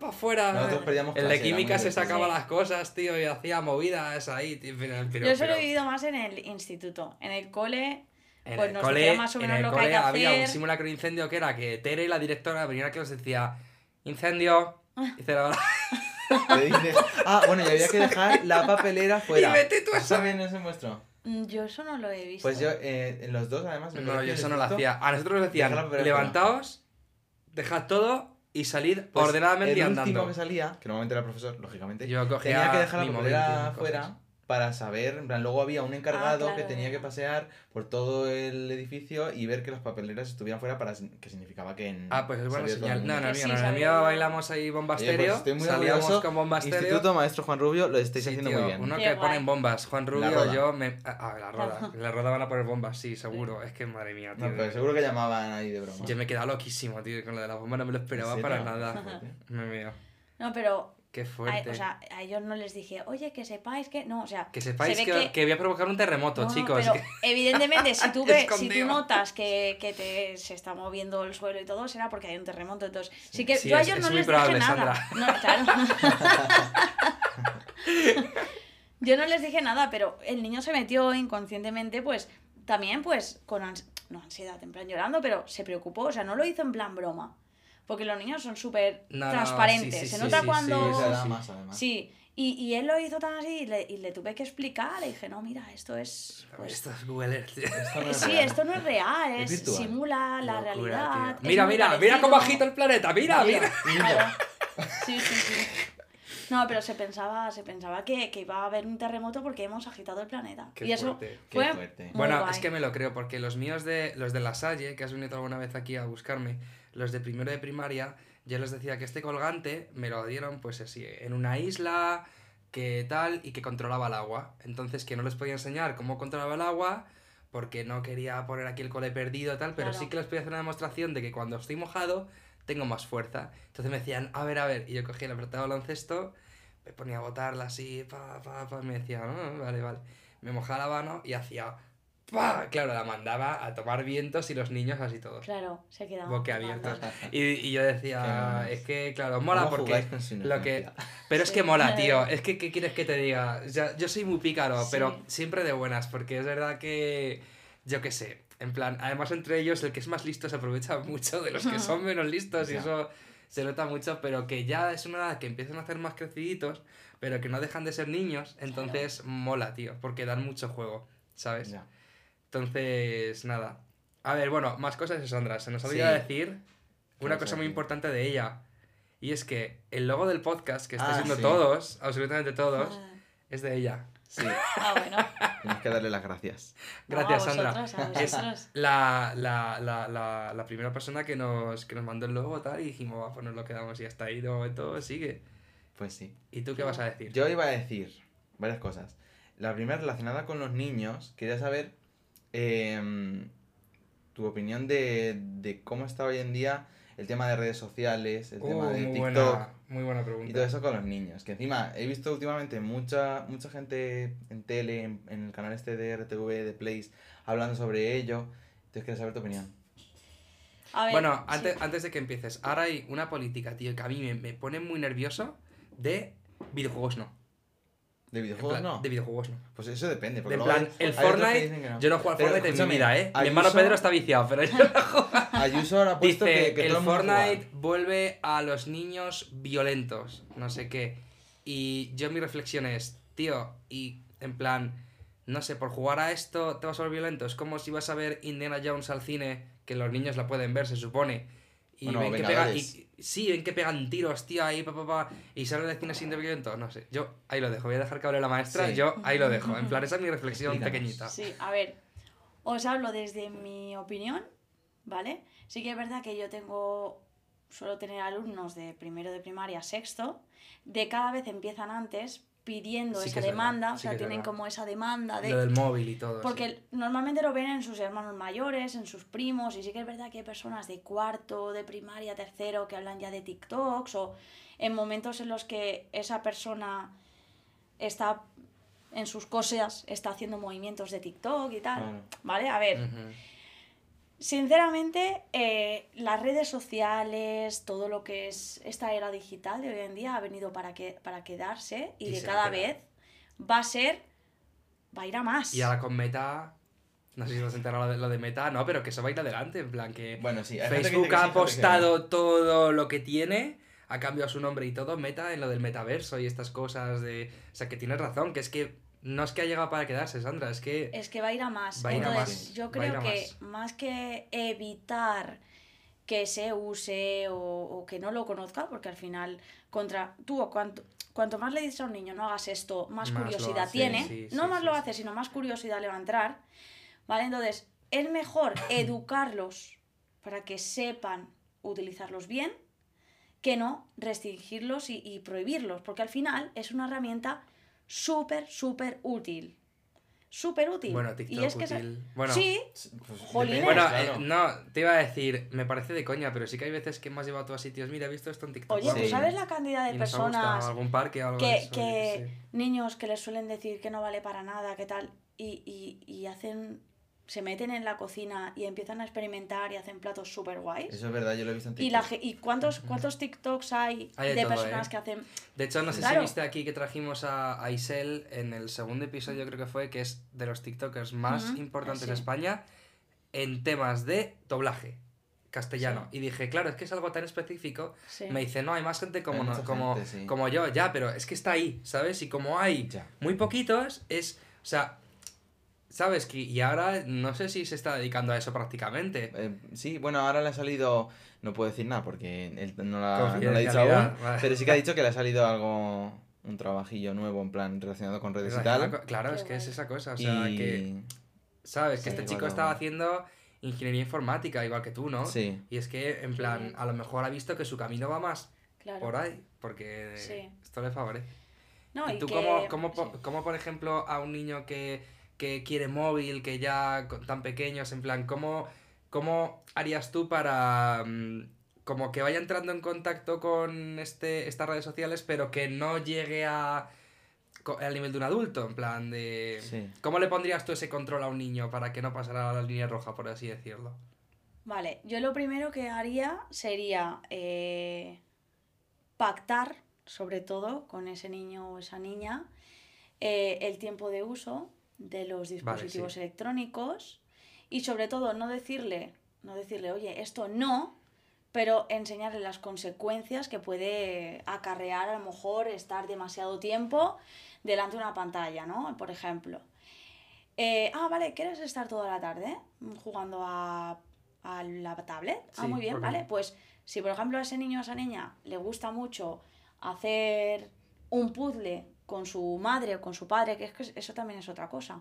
[0.00, 0.52] para afuera!
[0.52, 2.32] Nosotros perdíamos El de química se sacaba Sí.
[2.32, 5.62] las cosas, tío, y hacía movidas ahí, tío, pero, pero- Yo eso lo pero- he
[5.62, 7.16] vivido más en el instituto.
[7.20, 8.04] En el cole,
[8.44, 9.96] En pues el nos cole, más o en menos el lo que cole hay que
[9.96, 13.10] había un simulacro de incendio que era que Tere, la directora, venía aquí y nos
[13.10, 13.56] decía,
[14.04, 14.80] incendio,
[15.18, 15.22] y
[16.48, 19.50] Te dices, ah, bueno, y había que dejar la papelera fuera.
[19.50, 21.02] Y vete tú a ¿Eso también eso muestro?
[21.24, 22.42] Mm, Yo eso no lo he visto.
[22.42, 23.92] Pues yo, eh, en los dos, además.
[23.94, 24.98] me No, yo eso el no lo hacía.
[25.00, 26.84] A nosotros nos decían, levantaos,
[27.52, 30.28] dejad todo y salid pues, ordenadamente y el último andando.
[30.28, 33.46] que salía, que normalmente era el profesor, lógicamente, Yo cogía tenía que dejar la papelera
[33.74, 33.78] cosas.
[33.78, 37.48] fuera para saber, en plan, luego había un encargado Ah, claro, que tenía que pasear
[37.72, 41.88] por todo el edificio y ver que las papeleras estuvieran fuera para que significaba que
[41.88, 43.04] en Ah, pues es buena señal.
[43.06, 44.02] No, no, sí, no, yo.
[44.02, 45.26] bailamos ahí bomba Oye, estéreo.
[45.26, 46.22] pues estoy muy salíamos orgulloso.
[46.26, 46.80] con bomba estéreo.
[46.80, 48.82] Instituto Maestro Juan Rubio, lo estáis Sí, haciendo tío, muy bien.
[48.82, 49.26] Uno Qué que guay.
[49.28, 49.86] ponen bombas.
[49.86, 50.98] Juan Rubio, yo me.
[51.04, 51.90] Ah, la roda.
[51.96, 53.62] La roda van a poner bombas, sí, seguro.
[53.64, 54.48] Es que madre mía, tío.
[54.48, 56.04] No, pero seguro que llamaban ahí de broma.
[56.06, 57.24] Yo me he quedado loquísimo, tío.
[57.24, 59.20] Con lo de la bomba no me lo esperaba ¿En para nada.
[59.48, 59.90] Me mío.
[60.38, 61.70] No, pero Qué a, fuerte.
[61.70, 64.04] o sea, a ellos no les dije, oye, que sepáis que.
[64.04, 64.48] No, o sea.
[64.52, 65.44] que sepáis se que, que...
[65.44, 66.84] voy a provocar un terremoto, No, chicos.
[66.86, 71.32] pero evidentemente, si tú, ves, si tú notas que, que te, se está moviendo el
[71.32, 72.84] suelo y todo, será porque hay un terremoto.
[72.84, 75.08] Entonces, sí que Sí, yo a ellos no les probable, dije nada.
[75.14, 75.64] No, claro.
[79.00, 82.28] yo no les dije nada, pero el niño se metió inconscientemente, pues
[82.66, 86.02] también, pues, con ans- no ansiedad, en plan llorando, pero se preocupó.
[86.02, 87.34] O sea, no lo hizo en plan broma.
[87.86, 89.94] Porque los niños son súper No, no, transparentes.
[90.00, 90.92] sí, sí, se nota sí, cuando.
[91.22, 91.82] Sí, más, además.
[92.38, 95.00] Y, y él lo hizo tan así y le, y le tuve que explicar.
[95.00, 96.46] Le dije, no, mira, esto es.
[96.56, 97.56] pues, Esto es Google Earth.
[97.56, 98.44] Esto no es Sí, real.
[98.44, 101.38] esto no es real, Es es, simula la Locura, realidad.
[101.40, 102.20] Mira, mira, mira parecido.
[102.20, 103.12] cómo agita el planeta.
[103.14, 103.72] Mira, mira.
[103.96, 104.34] Claro.
[105.06, 105.54] Sí, sí, sí.
[106.50, 109.86] No, pero se pensaba, se pensaba que, que iba a haber un terremoto porque hemos
[109.86, 110.68] agitado el planeta.
[110.74, 111.38] Qué y eso fuerte.
[111.48, 112.04] Qué fue fuerte.
[112.04, 112.50] muy Bueno, guay.
[112.50, 115.12] es que me lo creo, porque los míos de los de la Salle, que has
[115.12, 116.58] venido alguna vez aquí a buscarme,
[116.96, 120.80] los de primero de primaria, yo les decía que este colgante me lo dieron pues
[120.80, 122.24] así, en una isla,
[122.70, 124.54] que tal, y que controlaba el agua.
[124.64, 127.06] Entonces que no les podía enseñar cómo controlaba el agua,
[127.50, 129.98] porque no quería poner aquí el cole perdido tal, pero Claro.
[130.04, 132.28] sí que les podía hacer una demostración de que cuando estoy mojado
[132.66, 133.52] tengo más fuerza.
[133.68, 136.34] Entonces me decían, a ver, a ver, y yo cogía el apretado baloncesto,
[136.84, 139.98] me ponía a botarla así, pa, pa, pa, y me decía, "Ah, vale, vale.
[140.42, 141.76] Me mojaba la mano y hacía,
[142.30, 145.44] pa, claro, la mandaba a tomar vientos y los niños así todos.
[145.44, 146.30] Claro, se quedaban.
[146.30, 146.98] Boquiabiertos.
[147.30, 150.04] Y, y yo decía, es que, claro, mola ¿Cómo porque
[150.42, 150.88] lo que...
[151.28, 152.26] Pero es que mola, tío.
[152.26, 153.64] Es que, ¿qué quieres que te diga?
[153.66, 154.88] Ya, yo soy muy pícaro, Sí.
[154.90, 157.42] pero siempre de buenas, porque es verdad que,
[157.84, 160.98] yo qué sé, en plan, además entre ellos el que es más listo se aprovecha
[161.06, 162.80] mucho de los que son menos listos y Ya.
[162.80, 163.10] eso
[163.48, 166.82] se nota mucho, pero que ya es una edad que empiezan a hacer más creciditos,
[167.20, 171.70] pero que no dejan de ser niños, entonces mola, tío, porque dan mucho juego, ¿sabes?
[171.70, 171.86] Ya.
[172.46, 173.80] Entonces, nada.
[174.22, 175.60] A ver, bueno, más cosas de Sandra.
[175.60, 175.94] Se nos ha Sí.
[175.94, 176.58] olvidado decir
[177.20, 178.60] una a cosa muy importante de ella.
[179.20, 181.42] Y es que el logo del podcast, que estáis Ah, viendo sí.
[181.42, 183.14] todos, absolutamente todos, Ah,
[183.50, 184.04] es de ella.
[184.28, 184.42] Sí,
[184.76, 185.16] Ah, bueno.
[185.62, 186.74] tienes que darle las gracias.
[187.08, 187.80] No, Gracias, a Sandra.
[187.80, 192.26] vosotros, a Es la, la, la, la, la primera persona que nos, que nos mandó
[192.26, 195.00] el logo tal y dijimos, va, pues nos lo quedamos y hasta ahí de momento
[195.00, 195.42] sigue.
[195.96, 196.36] Pues sí.
[196.50, 197.32] ¿Y tú qué vas a decir?
[197.32, 198.12] Yo iba a decir
[198.58, 199.16] varias cosas.
[199.58, 201.94] La primera relacionada con los niños, quería saber
[202.56, 203.48] em,
[204.32, 208.60] tu opinión de, de cómo está hoy en día el tema de redes sociales, el
[208.60, 210.64] tema Uh, de muy, TikTok buena, muy buena y todo pregunta.
[210.64, 211.44] eso con los niños.
[211.44, 215.96] Que encima he visto últimamente mucha, mucha gente en tele, en, en el canal este
[215.96, 217.10] de RTV, de Place,
[217.46, 218.46] hablando sobre ello.
[218.86, 219.66] Entonces quería saber tu opinión.
[220.92, 221.44] A ver, Bueno, sí.
[221.48, 224.52] antes, antes de que empieces, ahora hay una política, tío, que a mí me, me
[224.54, 225.56] pone muy nervioso
[225.98, 226.34] de
[226.72, 227.32] videojuegos no.
[228.36, 229.00] ¿De videojuegos plan, no?
[229.02, 229.56] De videojuegos no.
[229.74, 230.36] Pues eso depende.
[230.36, 232.00] De Porque luego plan, hay- el hay Fortnite, no.
[232.00, 233.32] yo no juego al Pero, Fortnite en mi vida, ¿eh?
[233.40, 235.28] Mi hermano Pedro está viciado, pero yo no juego.
[235.52, 240.44] Ayuso ahora ha puesto Dice, que, que el todo Fortnite vuelve a los niños violentos,
[240.56, 241.18] no sé qué.
[241.64, 245.04] Y yo mi reflexión es, tío, y en plan,
[245.46, 247.46] no sé, por jugar a esto te vas a volver violento.
[247.46, 250.74] Es como si vas a ver Indiana Jones al cine, que los niños la pueden
[250.74, 251.46] ver, se supone.
[251.98, 255.06] Y Bueno, ven que pegan, y, sí, ven que pegan tiros, tío, ahí, pa, pa,
[255.06, 256.76] pa, y salen de cine sin violento.
[256.76, 257.84] No sé, yo ahí lo dejo.
[257.88, 258.94] Voy a dejar que hable la maestra, Sí.
[258.94, 259.76] yo ahí lo dejo.
[259.78, 260.92] En plan, esa es mi reflexión Explícanos.
[261.00, 261.28] pequeñita.
[261.28, 261.96] Sí, a ver,
[262.64, 264.44] os hablo desde mi opinión,
[265.04, 265.42] ¿vale?
[265.68, 267.22] Sí que es verdad que yo tengo,
[267.70, 270.40] suelo tener alumnos de primero de primaria, sexto,
[270.84, 274.44] de cada vez empiezan antes pidiendo Sí esa es verdad, demanda, o sea, tienen verdad.
[274.44, 275.50] como esa demanda de...
[275.50, 276.40] Lo del móvil y todo.
[276.42, 276.78] Porque sí.
[276.90, 280.32] normalmente lo ven en sus hermanos mayores, en sus primos, y sí que es verdad
[280.32, 284.34] que hay personas de cuarto, de primaria, tercero, que hablan ya de TikToks, o
[284.78, 287.12] en momentos en los que esa persona
[288.00, 288.42] está
[289.12, 292.22] en sus cosas está haciendo movimientos de TikTok y tal.
[292.42, 292.68] ¿Vale?
[292.68, 293.08] A ver.
[294.38, 300.14] Sinceramente, eh, las redes sociales, todo lo que es esta era digital de hoy en
[300.14, 302.98] día ha venido para, que, para quedarse y, Y de se cada vez
[303.58, 304.22] va a ser,
[305.16, 305.74] va a ir a más.
[305.74, 306.74] Y ahora con Meta,
[307.34, 309.22] no sé si os has enterado lo de, lo de Meta, no, pero que eso
[309.22, 310.76] va a ir adelante, en plan que Bueno, sí.
[310.76, 313.78] que Facebook que ha que apostado todo lo que tiene,
[314.08, 317.50] ha cambiado su nombre y todo, Meta en lo del metaverso y estas cosas de...
[317.72, 320.40] O sea, que tienes razón, que es que no es que ha llegado para quedarse,
[320.40, 321.10] Sandra, es que...
[321.12, 322.04] Es que va a ir a más.
[322.04, 323.60] Va a Entonces, más, yo creo que más.
[323.60, 323.92] más.
[323.92, 325.58] que evitar
[326.26, 329.60] que se use o, o que no lo conozca, porque al final,
[329.90, 331.02] contra tú o cuanto,
[331.32, 334.28] cuanto más le dices a un niño no hagas esto, más, curiosidad hace, tiene.
[334.28, 336.60] sí, no sí, más lo hace, sino más curiosidad le va a entrar.
[337.26, 337.46] ¿Vale?
[337.46, 339.98] Entonces, es mejor educarlos
[340.42, 341.50] para que sepan
[341.82, 342.70] utilizarlos bien
[343.60, 347.64] que no restringirlos y, y prohibirlos, porque al final es una herramienta
[348.06, 349.76] súper, súper útil.
[350.48, 351.12] Súper útil.
[351.12, 352.24] Bueno, Y TikTok es que se- útil.
[352.34, 352.80] Bueno, Sí,
[353.26, 354.34] Pues Bueno, claro.
[354.34, 357.18] eh, no, te iba a decir, me parece de coña, pero sí que hay veces
[357.18, 358.96] que me has llevado tú a sitios, mira, he visto esto en TikTok.
[358.96, 359.22] oye, Sí.
[359.24, 361.74] ¿tú sabes la cantidad de y nos ha gustado personas algún parque algo de que,
[361.76, 362.76] eso, que sé.
[362.76, 366.46] niños que les suelen decir que no vale para nada, que tal, y, y, y
[366.46, 367.02] hacen,
[367.46, 371.14] se meten en la cocina y empiezan a experimentar y hacen platos súper guays?
[371.14, 372.06] Eso es verdad, yo lo he visto en TikTok.
[372.32, 375.10] Y, la, ¿Y cuántos, cuántos TikToks hay, Hay de de todo, personas ¿eh?
[375.10, 375.44] que hacen...
[375.76, 376.36] De hecho, no sé Claro.
[376.36, 380.10] si viste aquí que trajimos a, a Isel en el segundo episodio, creo que fue,
[380.10, 382.26] que es de los TikTokers más importantes sí.
[382.26, 382.84] de España
[383.52, 385.16] en temas de doblaje
[385.70, 386.28] castellano.
[386.32, 388.14] Y dije, claro, es que es algo tan específico.
[388.28, 388.46] Sí.
[388.50, 390.46] Me dice, no, hay más gente como, no- como, gente, sí.
[390.46, 392.40] como yo, ya, pero es que está ahí, ¿sabes?
[392.42, 393.26] Y como hay Ya.
[393.40, 395.18] muy poquitos, es, o sea,
[396.16, 396.46] ¿sabes?
[396.46, 399.52] Que, y ahora no sé si se está dedicando a eso prácticamente.
[399.54, 401.28] Eh, sí, bueno, ahora le ha salido.
[401.60, 404.32] No puedo decir nada porque él no la, no la ha dicho aún.
[404.42, 404.58] vale.
[404.60, 406.32] Pero sí que ha dicho que le ha salido algo.
[406.64, 409.20] Un trabajillo nuevo en plan relacionado con redes y tal.
[409.26, 410.76] Claro, Qué es que es esa cosa, o sea, y...
[410.76, 411.22] que,
[411.84, 412.22] ¿sabes?
[412.22, 413.44] Que este chico estaba haciendo
[413.82, 415.46] ingeniería informática, igual que tú, ¿no?
[415.46, 415.80] Sí.
[415.90, 418.68] Y es que, en plan, a lo mejor ha visto que su camino va más
[418.98, 419.20] Claro.
[419.20, 420.68] por ahí, porque Sí.
[420.82, 421.46] esto le favorece.
[422.14, 423.38] No, ¿Y y tú que- cómo, cómo, sí.
[423.42, 425.22] cómo, por ejemplo, a un niño que,
[425.56, 428.86] que quiere móvil, que ya con- tan pequeños, en plan, ¿cómo,
[429.30, 431.24] cómo harías tú para...
[431.26, 431.68] mm,
[432.04, 436.64] como que vaya entrando en contacto con este, estas redes sociales, pero que no llegue
[436.64, 437.10] a
[438.00, 439.78] al nivel de un adulto, en plan de...
[439.80, 440.08] Sí.
[440.20, 443.06] ¿Cómo le pondrías tú ese control a un niño para que no pasara la línea
[443.06, 444.12] roja, por así decirlo?
[444.84, 448.40] Vale, yo lo primero que haría sería eh,
[449.36, 452.64] pactar, sobre todo, con ese niño o esa niña,
[453.40, 456.40] eh, el tiempo de uso de los dispositivos sí.
[456.40, 457.40] electrónicos
[457.88, 461.16] y sobre todo no decirle, no decirle, oye, esto no,
[461.72, 467.36] pero enseñarle las consecuencias que puede acarrear a lo mejor estar demasiado tiempo
[467.82, 469.16] delante de una pantalla, ¿no?
[469.16, 469.80] Por ejemplo.
[470.76, 472.76] Eh, ah, vale, ¿quieres estar toda la tarde
[473.22, 474.18] jugando a,
[474.62, 475.62] a la tablet?
[475.76, 476.42] Ah, muy bien, ¿por qué vale.
[476.42, 476.48] no?
[476.48, 479.62] Pues si por ejemplo a ese niño o a esa niña le gusta mucho
[480.00, 480.90] hacer
[481.30, 484.68] un puzzle con su madre o con su padre, que es que eso también es
[484.68, 485.20] otra cosa.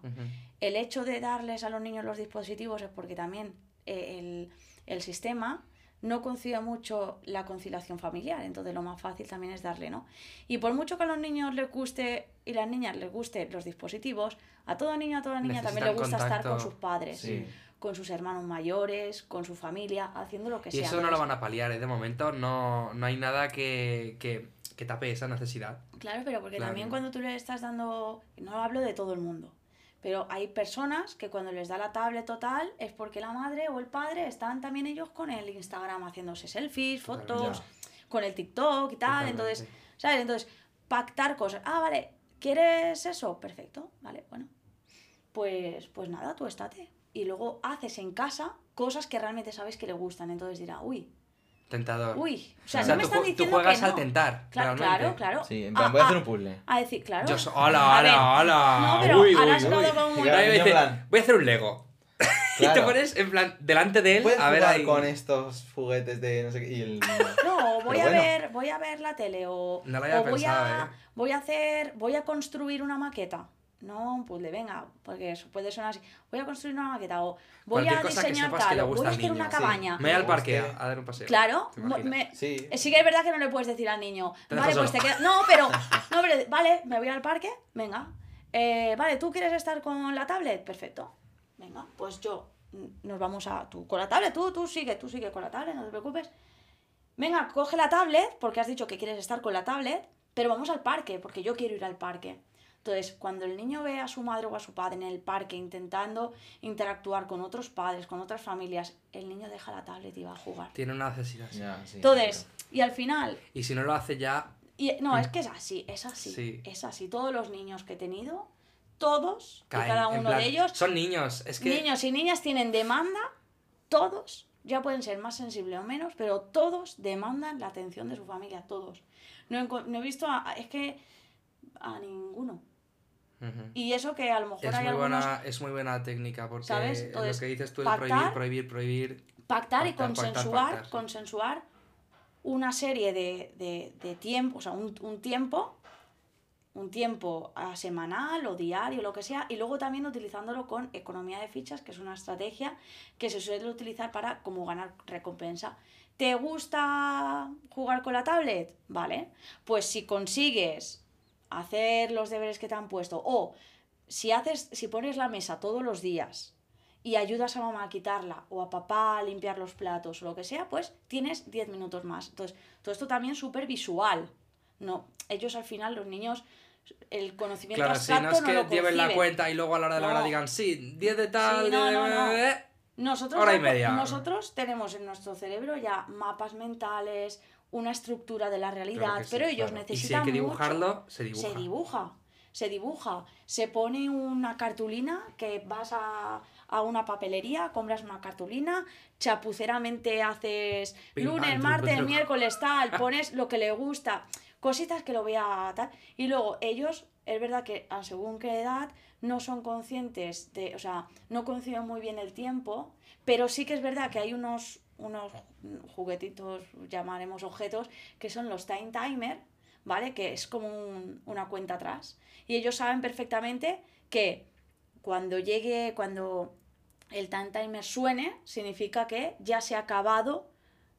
[0.60, 3.53] El hecho de darles a los niños los dispositivos es porque también
[3.86, 4.49] eh, el,
[4.88, 5.64] el sistema
[6.01, 10.06] no concibe mucho la conciliación familiar, entonces lo más fácil también es darle, ¿no?
[10.47, 13.64] Y por mucho que a los niños les guste y las niñas les guste los
[13.66, 14.38] dispositivos,
[14.68, 17.45] a todo niño, a toda niña también le gusta estar con sus padres, Sí.
[17.80, 20.88] con sus hermanos mayores, con su familia, haciendo lo que Y sea.
[20.88, 21.80] eso no lo van a paliar, ¿eh?
[21.80, 25.80] De momento no, no hay nada que, que, que tape esa necesidad.
[25.99, 26.69] Claro, pero porque Claro.
[26.69, 29.53] también cuando tú le estás dando, no hablo de todo el mundo,
[30.01, 33.80] pero hay personas que cuando les da la tablet total es porque la madre o
[33.80, 37.63] el padre están también ellos con el Instagram haciéndose selfies, fotos,
[38.09, 39.67] con el TikTok y tal, entonces,
[39.97, 40.21] ¿sabes?
[40.21, 40.47] Entonces,
[40.88, 41.61] pactar cosas.
[41.65, 43.39] Ah, vale, ¿quieres eso?
[43.39, 44.47] Perfecto, vale, bueno.
[45.32, 46.91] Pues, pues nada, tú estate.
[47.13, 51.09] Y luego haces en casa cosas que realmente sabes que le gustan, entonces dirá, uy,
[51.70, 52.16] Tentador.
[52.18, 53.91] uy, o sea, O no sea, me tú están ju- tú diciendo juegas que al
[53.91, 53.95] no.
[53.97, 54.97] tentar, Claro, realmente.
[54.97, 55.43] claro, claro.
[55.45, 56.59] Sí, en Ah, plan, voy a ah, hacer un puzzle.
[56.68, 57.28] a decir, claro.
[57.28, 58.78] Yo so- ¡Hola, hola, hola!
[58.82, 59.70] No, pero Uy, ahora uy, uy.
[59.93, 61.86] como Claro, me dice, plan- voy a hacer un Lego.
[62.57, 62.86] Y te Claro.
[62.86, 64.84] pones en plan delante de él Puedes a ver jugar ahí.
[64.86, 66.72] con estos juguetes de no sé qué.
[66.72, 66.99] Y el.
[67.45, 68.22] No, voy Pero a bueno.
[68.22, 70.88] ver, voy a ver la tele o, No lo había o voy pensado, a ¿eh?
[71.16, 73.47] voy a hacer, voy a construir una maqueta.
[73.82, 75.99] No, un puzzle, venga, porque eso puede sonar así.
[76.32, 77.34] Voy a construir una maqueta o
[77.65, 79.51] voy Cualquier a cosa que diseñar tal, o voy a hacer niño, una sí.
[79.51, 79.97] cabaña.
[79.97, 81.28] Me voy al parque a dar un paseo.
[81.28, 82.09] Claro, ¿Te mo- imaginas?
[82.30, 82.67] me- Sí.
[82.76, 84.97] sí que es verdad que no le puedes decir al niño, Te vale, pues te
[84.99, 85.09] solo.
[85.09, 85.21] quedas.
[85.21, 85.67] No, pero,
[86.11, 88.07] no, pero, vale, me voy al parque, venga.
[88.53, 90.63] Eh, vale, ¿tú quieres estar con la tablet?
[90.63, 91.13] Perfecto.
[91.57, 93.69] Venga, pues yo, mm, nos vamos a.
[93.69, 96.30] Tú con la tablet, tú, tú sigue, tú sigue con la tablet, no te preocupes.
[97.17, 100.69] Venga, coge la tablet, porque has dicho que quieres estar con la tablet, pero vamos
[100.69, 102.39] al parque, porque yo quiero ir al parque.
[102.88, 105.55] Entonces, cuando el niño ve a su madre o a su padre en el parque
[105.55, 110.33] intentando interactuar con otros padres, con otras familias, el niño deja la tablet y va
[110.33, 110.71] a jugar.
[110.73, 111.47] Tiene una necesidad.
[111.49, 111.57] sí.
[111.57, 115.29] Ya, sí, Entonces, y al final, Y si no lo hace ya, y, no, es
[115.29, 116.61] que es así, es así, Sí.
[116.63, 117.07] es así.
[117.07, 118.47] Todos los niños que he tenido,
[118.99, 121.43] todos y cada uno plan, de ellos, Son niños.
[121.47, 121.69] Es que.
[121.81, 123.19] niños y niñas tienen demanda,
[123.89, 128.25] todos, ya pueden ser más sensibles o menos, pero todos demandan la atención de su
[128.27, 129.01] familia, todos.
[129.49, 130.99] No he, no he visto, a- es que
[131.79, 132.61] a ninguno.
[133.73, 136.49] Y eso que a lo mejor Es hay muy, algunos buena, es muy buena técnica
[136.49, 137.11] porque ¿Sabes?
[137.13, 139.23] lo que dices tú pactar- prohibir, prohibir, prohibir.
[139.45, 141.63] pactar y Pactar, consensuar, pactar, consensuar
[142.43, 145.77] una serie de, de, de tiempo, o sea, un, un tiempo,
[146.73, 151.39] un tiempo ah, semanal o diario, lo que sea, y luego también utilizándolo con economía
[151.39, 152.75] de fichas, que es una estrategia
[153.17, 155.77] que se suele utilizar para como ganar recompensa.
[156.17, 158.75] ¿Te gusta jugar con la tablet?
[158.88, 159.29] Vale,
[159.65, 161.05] pues si consigues
[161.60, 163.53] hacer los deberes que te han puesto o
[164.08, 166.53] si haces si pones la mesa todos los días
[167.03, 170.36] y ayudas a mamá a quitarla o a papá a limpiar los platos o lo
[170.36, 172.30] que sea, pues tienes 10 minutos más.
[172.30, 174.28] Entonces, todo esto también súper visual.
[174.80, 176.43] No, ellos al final, los niños,
[177.12, 179.80] el conocimiento Claro, si no es no que lo lleven la cuenta y luego a
[179.80, 182.49] la hora de la hora digan, sí, 10 de tal, Sí, 10 no, de...
[182.49, 182.66] eh".
[182.97, 183.89] Nosotros, Hora y media.
[183.91, 187.41] nosotros tenemos en nuestro cerebro ya mapas mentales,
[187.76, 189.86] una estructura de la realidad, Claro que sí, pero ellos claro.
[189.88, 191.47] Y si necesitan hay que mucho- dibujarlo, se dibuja.
[191.49, 192.13] se dibuja,
[192.51, 193.26] se dibuja.
[193.45, 198.86] Se pone una cartulina que vas a, a una papelería, compras una cartulina,
[199.19, 204.26] chapuceramente haces Pim, lunes, martes, miércoles, tal, pones lo que le gusta,
[204.61, 205.89] cositas que lo vea tal.
[206.15, 208.89] Y luego ellos, es verdad que a según qué edad,
[209.21, 212.93] no son conscientes de, o sea, no conciben muy bien el tiempo,
[213.26, 215.31] pero sí que es verdad que hay unos, unos
[215.95, 217.89] juguetitos, llamaremos objetos,
[218.19, 219.39] que son los time timer,
[219.83, 220.13] ¿vale?
[220.13, 222.17] Que es como un- una cuenta atrás.
[222.47, 224.47] Y ellos saben perfectamente que
[225.01, 226.55] cuando llegue, cuando
[227.11, 230.49] el time timer suene, significa que ya se ha acabado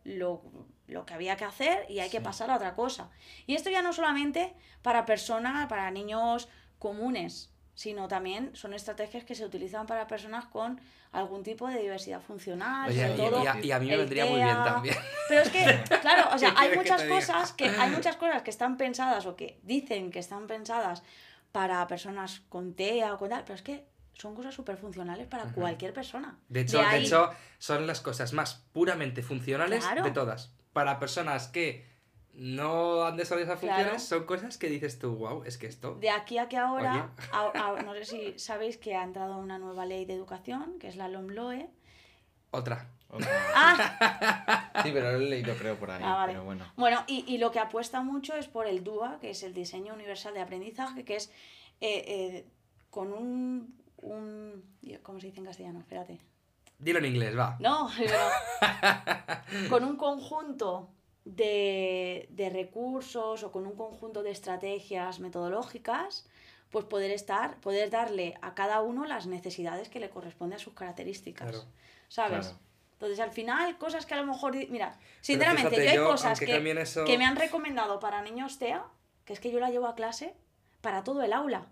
[0.04, 0.42] lo,
[0.86, 3.10] lo que había que hacer y hay que pasar a otra cosa.
[3.46, 9.34] Y esto ya no solamente para personas, para niños comunes, sino también son estrategias que
[9.36, 10.80] se utilizan para personas con
[11.12, 14.26] algún tipo de diversidad funcional, Oye, y, todo y a, y a mí me vendría
[14.26, 14.96] muy bien también.
[15.28, 17.14] pero es que, claro, o sea, ¿Qué hay que muchas diga?
[17.14, 21.02] cosas que hay muchas cosas que están pensadas o que dicen que están pensadas
[21.52, 25.44] para personas con TEA o con tal, pero es que son cosas súper funcionales para
[25.52, 26.38] cualquier persona.
[26.48, 30.02] De hecho, de ahí- hecho, son las cosas más puramente funcionales Claro.
[30.02, 30.50] de todas.
[30.72, 31.86] Para personas que
[32.36, 33.76] no han desarrollado esas Claro.
[33.82, 35.94] funciones, son cosas que dices tú, wow, es que esto...
[35.94, 37.02] De aquí a que ahora, Oye.
[37.32, 40.88] a- a- no sé si sabéis que ha entrado una nueva ley de educación, que
[40.88, 41.68] es la LOMLOE.
[42.50, 42.88] Otra.
[43.54, 46.32] Ah, Sí, pero lo he leído creo por ahí, Ah, vale.
[46.32, 46.64] pero bueno.
[46.76, 49.94] Bueno, y, y lo que apuesta mucho es por el DUA, que es el Diseño
[49.94, 51.28] Universal de Aprendizaje, que es
[51.80, 52.46] eh, eh,
[52.90, 54.62] con un, un...
[55.02, 55.78] ¿Cómo se dice en castellano?
[55.80, 56.20] Espérate.
[56.78, 57.56] Dilo en inglés, va.
[57.60, 58.18] No, pero
[59.70, 60.90] con un conjunto
[61.26, 66.26] de, de recursos o con un conjunto de estrategias metodológicas,
[66.70, 70.72] pues poder estar, poder darle a cada uno las necesidades que le corresponden a sus
[70.74, 71.50] características.
[71.50, 71.64] Claro.
[72.08, 72.46] ¿Sabes?
[72.46, 72.58] Claro.
[72.92, 74.54] Entonces, al final, cosas que a lo mejor.
[74.70, 78.22] Mira, sinceramente, fíjate, yo hay yo, cosas que, cambien eso- que me han recomendado para
[78.22, 78.84] niños TEA,
[79.24, 80.32] que es que yo la llevo a clase
[80.80, 81.66] para todo el aula.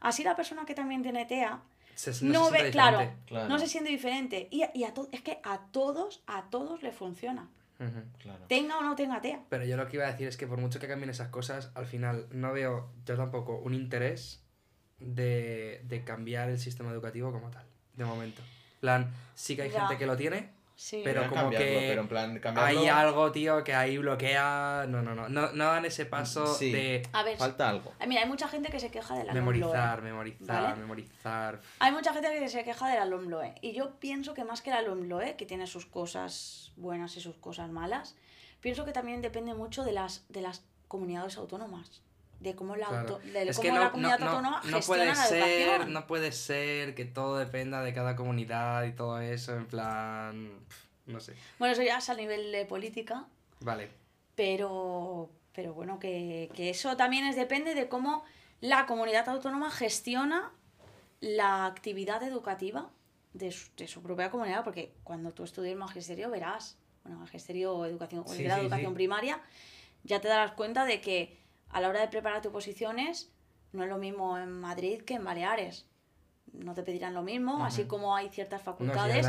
[0.00, 1.60] Así la persona que también tiene TEA
[1.96, 3.10] Se- no, se ve, siente claro,
[3.48, 4.48] no se siente diferente.
[4.50, 7.50] Y, a- y a to- es que a todos, a todos le funciona.
[8.18, 8.44] Claro.
[8.46, 9.40] Tenga o no tenga TEA.
[9.48, 11.70] Pero yo lo que iba a decir es que por mucho que cambien esas cosas,
[11.74, 14.44] al final no veo yo tampoco un interés
[14.98, 17.64] de, de cambiar el sistema educativo como tal,
[17.94, 18.42] de momento.
[18.42, 19.80] En plan, sí que hay Ya.
[19.80, 20.50] gente que lo tiene,
[20.80, 21.02] Sí.
[21.04, 24.86] Pero como que pero en plan, cambiarlo, hay algo, tío, que ahí bloquea...
[24.88, 26.72] No, no, no, no, no dan ese paso Sí.
[26.72, 27.92] de A ver, Falta algo.
[28.00, 30.10] ah, mira, hay mucha gente que se queja de la memorizar, LOMLOE.
[30.10, 30.76] memorizar, ¿Vale?
[30.76, 31.60] memorizar...
[31.80, 33.56] Hay mucha gente que se queja de la LOMLOE.
[33.60, 37.36] Y yo pienso que más que la LOMLOE, que tiene sus cosas buenas y sus
[37.36, 38.16] cosas malas,
[38.62, 42.00] pienso que también depende mucho de las, de las comunidades autónomas.
[42.40, 43.08] De cómo la, Claro.
[43.16, 45.42] auto- de Es cómo que la no, comunidad no, autónoma no gestiona puede la ser,
[45.60, 45.92] educación.
[45.92, 50.50] no puede ser que todo dependa de cada comunidad y todo eso, en plan...
[51.06, 51.34] No sé.
[51.58, 53.26] Bueno, eso ya es a nivel de política,
[53.60, 53.88] Vale.
[54.36, 58.24] pero, pero bueno, que, que eso también es, depende de cómo
[58.60, 60.50] la comunidad autónoma gestiona
[61.20, 62.88] la actividad educativa
[63.34, 67.84] de su, de su propia comunidad, porque cuando tú estudias magisterio verás, bueno, magisterio o
[67.84, 68.94] educación, Sí, educación sí.
[68.94, 69.40] primaria,
[70.04, 71.36] ya te darás cuenta de que
[71.70, 73.30] a la hora de preparar tus oposiciones
[73.72, 75.86] no es lo mismo en Madrid que en Baleares.
[76.52, 79.24] no te pedirán lo mismo, así como hay ciertas facultades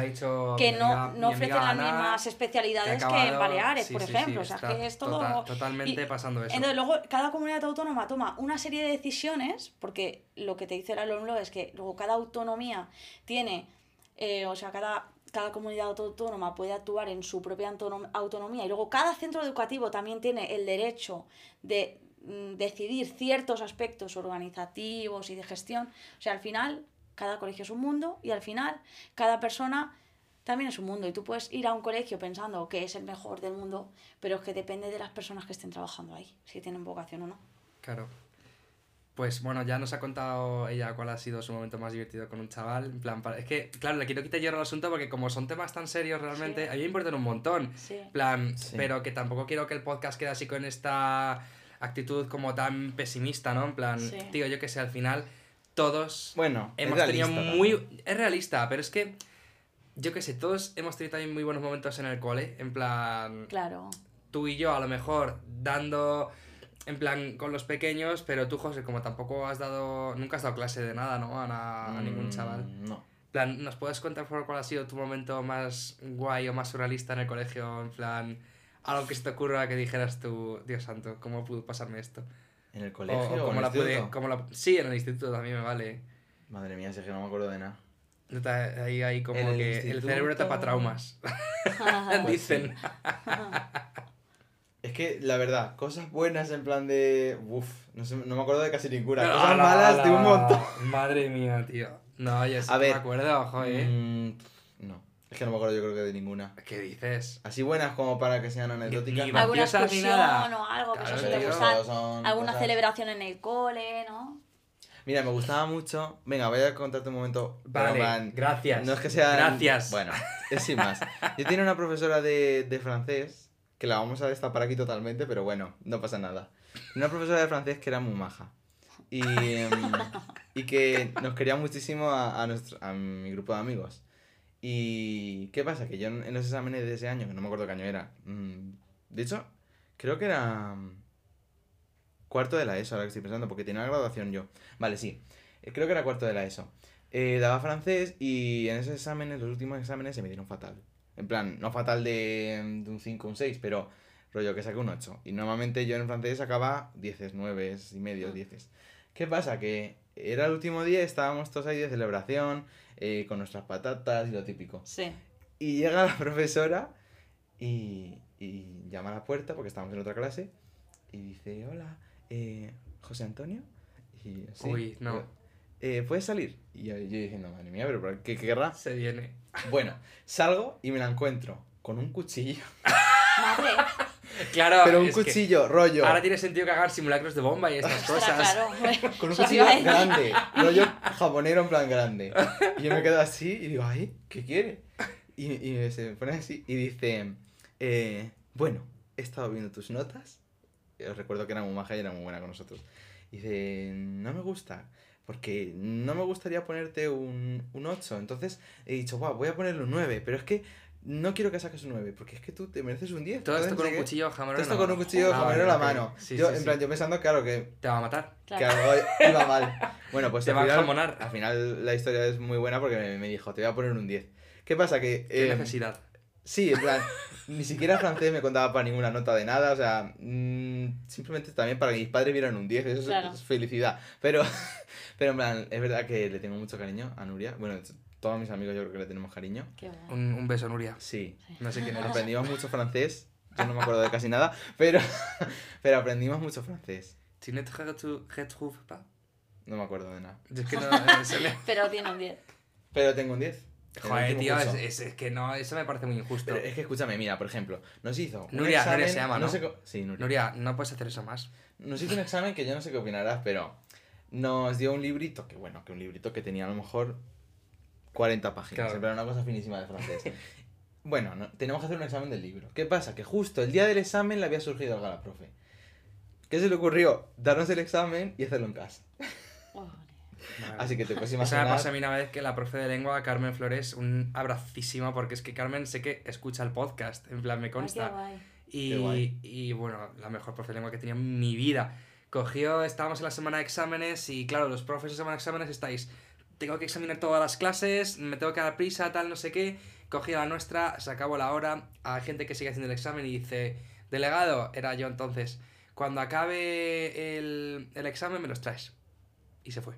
[0.57, 4.13] que no, ofrecen las Ana, mismas que especialidades que, en Baleares, sí, por sí, sí,
[4.15, 4.41] ejemplo.
[4.41, 5.19] o sea, que es todo...
[5.19, 6.55] tota- totalmente y- pasando eso.
[6.55, 10.93] Entonces, luego, cada comunidad autónoma toma una serie de decisiones, porque lo que te dice
[10.93, 12.89] el alumno es que luego cada autonomía
[13.25, 13.67] tiene,
[14.17, 18.67] eh, o sea, cada, cada comunidad autónoma puede actuar en su propia autonom- autonomía y
[18.67, 21.27] luego cada centro educativo también tiene el derecho
[21.61, 25.87] de decidir ciertos aspectos organizativos y de gestión.
[26.17, 28.79] O sea, al final, cada colegio es un mundo y al final,
[29.15, 29.95] cada persona
[30.43, 31.07] también es un mundo.
[31.07, 34.35] Y tú puedes ir a un colegio pensando que es el mejor del mundo, pero
[34.35, 37.37] es que depende de las personas que estén trabajando ahí, si tienen vocación o no.
[37.81, 38.07] Claro.
[39.13, 42.39] Pues bueno, ya nos ha contado ella cuál ha sido su momento más divertido con
[42.39, 42.85] un chaval.
[42.85, 45.47] En plan, para- es que, claro, le quiero quitar yo al asunto porque como son
[45.47, 46.69] temas tan serios realmente, Sí.
[46.69, 47.73] a mí me importan un montón.
[47.75, 47.99] Sí.
[48.13, 48.75] plan, Sí.
[48.77, 51.45] pero que tampoco quiero que el podcast quede así con esta
[51.81, 53.65] actitud como tan pesimista, ¿no?
[53.65, 54.17] En plan, Sí.
[54.31, 55.25] tío, yo que sé, al final
[55.73, 57.71] todos Bueno, hemos es tenido realista muy...
[57.71, 58.01] también.
[58.05, 59.15] Es realista, pero es que,
[59.95, 63.45] yo que sé, todos hemos tenido también muy buenos momentos en el cole, en plan,
[63.47, 63.89] Claro.
[64.31, 66.31] tú y yo a lo mejor dando
[66.87, 70.55] en plan con los pequeños, pero tú, José, como tampoco has dado, nunca has dado
[70.55, 71.39] clase de nada, ¿no?
[71.39, 72.83] A, na- a ningún Mm, chaval.
[72.89, 72.95] No.
[72.95, 76.53] En plan, ¿nos puedes contar por favor cuál ha sido tu momento más guay o
[76.53, 77.81] más surrealista en el colegio?
[77.83, 78.39] En plan,
[78.83, 82.23] algo que se te ocurra que dijeras tú, Dios santo, ¿cómo pudo pasarme esto?
[82.73, 84.11] ¿En el colegio o o, en cómo el la pude, instituto?
[84.11, 86.01] cómo la- Sí, en el instituto también me vale.
[86.49, 87.77] Madre mía, si es que no me acuerdo de nada.
[88.83, 90.59] Ahí hay como En el que el cerebro tapa instituto.
[90.61, 91.19] traumas.
[92.23, 92.73] Pues Dicen.
[94.81, 97.37] Es que, la verdad, cosas buenas en plan de...
[97.47, 99.31] Uf, no, sé, no me acuerdo de casi ninguna.
[99.31, 100.59] Cosas malas de un montón.
[100.85, 101.89] Madre mía, tío.
[102.17, 103.85] No, yo sí A que ver, me acuerdo, joder.
[103.87, 104.35] Mm, no,
[105.31, 106.53] es que no me acuerdo yo creo que de ninguna.
[106.65, 107.39] ¿Qué dices?
[107.43, 109.25] Así buenas como para que sean anecdóticas.
[109.25, 109.39] ni no.
[109.39, 110.57] ¿Alguna ni excursión nada.
[110.59, 111.83] o algo que Claro, eso sí te gusta?
[111.85, 114.41] son ¿Alguna cosas- celebración en el cole, no?
[115.05, 116.19] Mira, me gustaba mucho...
[116.25, 117.59] Venga, voy a contarte un momento.
[117.65, 118.85] Vale, plan, gracias.
[118.85, 119.35] No es que sea...
[119.35, 119.89] Gracias.
[119.89, 120.11] Bueno,
[120.51, 120.99] es sin más.
[121.39, 125.43] Yo tenía una profesora de, de francés, que la vamos a destapar aquí totalmente, pero
[125.43, 126.49] bueno, no pasa nada.
[126.95, 128.51] Una profesora de francés que era muy maja.
[129.09, 129.71] Y, em,
[130.53, 134.03] y que nos quería muchísimo a, a, nuestro, a mi grupo de amigos.
[134.61, 135.87] Y ¿qué pasa?
[135.87, 138.11] Que yo en, los exámenes de ese año, que no me acuerdo qué año era,
[138.25, 138.71] mm,
[139.09, 139.45] de hecho,
[139.97, 141.01] creo que era mm,
[142.27, 144.45] cuarto de la ESO, ahora que estoy pensando, porque tenía la graduación yo.
[144.79, 145.21] Vale, sí,
[145.63, 146.71] eh, creo que era cuarto de la ESO.
[147.11, 150.75] Eh, daba francés y en esos exámenes, los últimos exámenes, se me dieron fatal.
[151.17, 153.89] En plan, no fatal de, de un 5 un 6, pero
[154.33, 155.21] rollo que saqué un 8.
[155.25, 158.69] Y normalmente yo en francés sacaba 10, 9 y medio, 10.
[159.13, 159.59] ¿Qué pasa?
[159.59, 162.65] Que era el último día, estábamos todos ahí de celebración,
[163.01, 164.81] eh, con nuestras patatas y lo típico.
[164.85, 165.11] Sí.
[165.59, 166.93] Y llega la profesora
[167.59, 170.51] y, y llama a la puerta porque estábamos en otra clase
[171.11, 171.97] y dice, hola,
[172.29, 173.61] eh, José Antonio.
[174.23, 174.69] Y "Sí".
[174.69, 175.23] Uy, no.
[175.81, 176.57] Eh, ¿Puedes salir?
[176.73, 178.73] Y yo, yo diciendo, madre mía, pero ¿por ¿qué, qué querrá?
[178.73, 179.31] Se viene.
[179.69, 179.95] Bueno,
[180.25, 182.63] salgo y me la encuentro con un cuchillo.
[183.41, 183.71] Madre.
[184.53, 186.05] Claro, pero un cuchillo, rollo.
[186.05, 188.53] ahora tiene sentido que hagan simulacros de bomba y estas cosas.
[188.53, 188.69] claro.
[189.19, 189.83] Con un cuchillo decir.
[189.83, 190.85] grande, rollo
[191.17, 192.33] japonero en plan grande.
[192.77, 194.81] Y yo me quedo así y digo, ay, ¿qué quiere?
[195.35, 197.31] Y, y se pone así y dice,
[197.79, 198.83] eh, bueno,
[199.17, 200.39] he estado viendo tus notas.
[201.09, 202.83] Os recuerdo que era muy maja y era muy buena con nosotros.
[203.31, 204.85] Y dice, no me gusta,
[205.25, 208.17] porque no me gustaría ponerte un, un 8.
[208.17, 210.63] Entonces he dicho, guau, voy a ponerle un 9, pero es que
[211.03, 213.43] no quiero que saques un 9, porque es que tú te mereces un 10.
[213.43, 214.63] Todo esto con un cuchillo jamonero.
[214.63, 216.13] Todo esto con un cuchillo jamonero en la mano.
[216.17, 216.63] Sí, yo, sí, en sí.
[216.65, 218.35] plan, yo pensando, claro, que Te va a matar.
[218.45, 218.91] que Claro.
[218.91, 219.79] algo iba mal.
[220.11, 221.17] Bueno, pues Te al va a final, jamonar.
[221.19, 223.91] al final la historia es muy buena porque me, me dijo, te voy a poner
[223.93, 224.25] un 10.
[224.63, 224.99] ¿Qué pasa?
[224.99, 225.25] Que...
[225.27, 225.99] Qué eh, necesidad.
[226.43, 226.99] Sí, en plan,
[227.47, 231.77] ni siquiera francés me contaba para ninguna nota de nada, o sea, mm, simplemente también
[231.77, 233.31] para que mis padres vieran un 10, eso es- Claro.
[233.31, 233.99] es, felicidad.
[234.21, 234.41] Pero,
[235.19, 237.55] pero en plan, es verdad que le tengo mucho cariño a Nuria.
[237.59, 237.75] Bueno,
[238.21, 239.67] todos mis amigos yo creo que le tenemos cariño.
[239.75, 239.91] Qué.
[240.09, 240.95] Un, un beso, Nuria.
[240.99, 242.09] Sí, No sé quién eres.
[242.11, 244.99] aprendimos mucho francés, yo no me acuerdo de casi nada, pero,
[245.81, 247.17] pero aprendimos mucho francés.
[247.43, 248.99] Tu ne retrouves pas.
[249.65, 250.39] No me acuerdo de nada.
[250.55, 250.83] Es que no.
[250.95, 252.37] eh, me- Pero tiene un 10.
[252.93, 253.55] Pero tengo un 10.
[253.57, 253.63] en
[254.03, 254.77] el Joder, tío, es, curso.
[254.77, 256.53] es- es que no, eso me parece muy injusto.
[256.53, 258.45] Pero es que escúchame, mira, por ejemplo, nos hizo.
[258.51, 259.49] un Nuria, examen, Nuria se llama, ¿no?
[259.49, 260.19] sé sí, Nuria.
[260.23, 261.51] Nuria, no puedes hacer eso más.
[261.79, 263.75] Nos hizo un examen que yo no sé qué opinarás, pero
[264.29, 267.17] nos dio un librito, que bueno, que un librito que tenía a lo mejor
[268.13, 268.99] 40 páginas, Claro.
[268.99, 270.23] plan, una cosa finísima de francés.
[271.03, 272.69] bueno, no, tenemos que hacer un examen del libro.
[272.73, 273.15] ¿Qué pasa?
[273.15, 275.49] Que justo el día del examen le había surgido algo a la profe.
[276.49, 277.27] ¿Qué se le ocurrió?
[277.37, 279.01] Darnos el examen y hacerlo en casa.
[279.73, 279.87] Oh,
[280.77, 281.67] Así que te puedes Eso me imaginar.
[281.67, 285.33] pasó a mí una vez que la profe de lengua, Carmen Flores, un abracísimo, porque
[285.35, 288.09] es que Carmen sé que escucha el podcast, en plan me ay, qué consta.
[288.09, 288.41] guay.
[288.67, 289.39] Y, Qué guay.
[289.43, 291.97] y bueno, la mejor profe de lengua que tenía en mi vida.
[292.29, 295.69] Cogió, estábamos en la semana de exámenes y claro, los profes en semana de exámenes
[295.69, 296.09] estáis
[296.67, 299.77] tengo que examinar todas las clases, me tengo que dar prisa, tal, no sé qué.
[300.09, 303.39] Cogí la nuestra, se acabó la hora, hay gente que sigue haciendo el examen y
[303.39, 303.77] dice,
[304.11, 305.59] delegado, era yo entonces,
[305.95, 308.93] cuando acabe el, el examen me los traes.
[309.63, 309.95] Y se fue.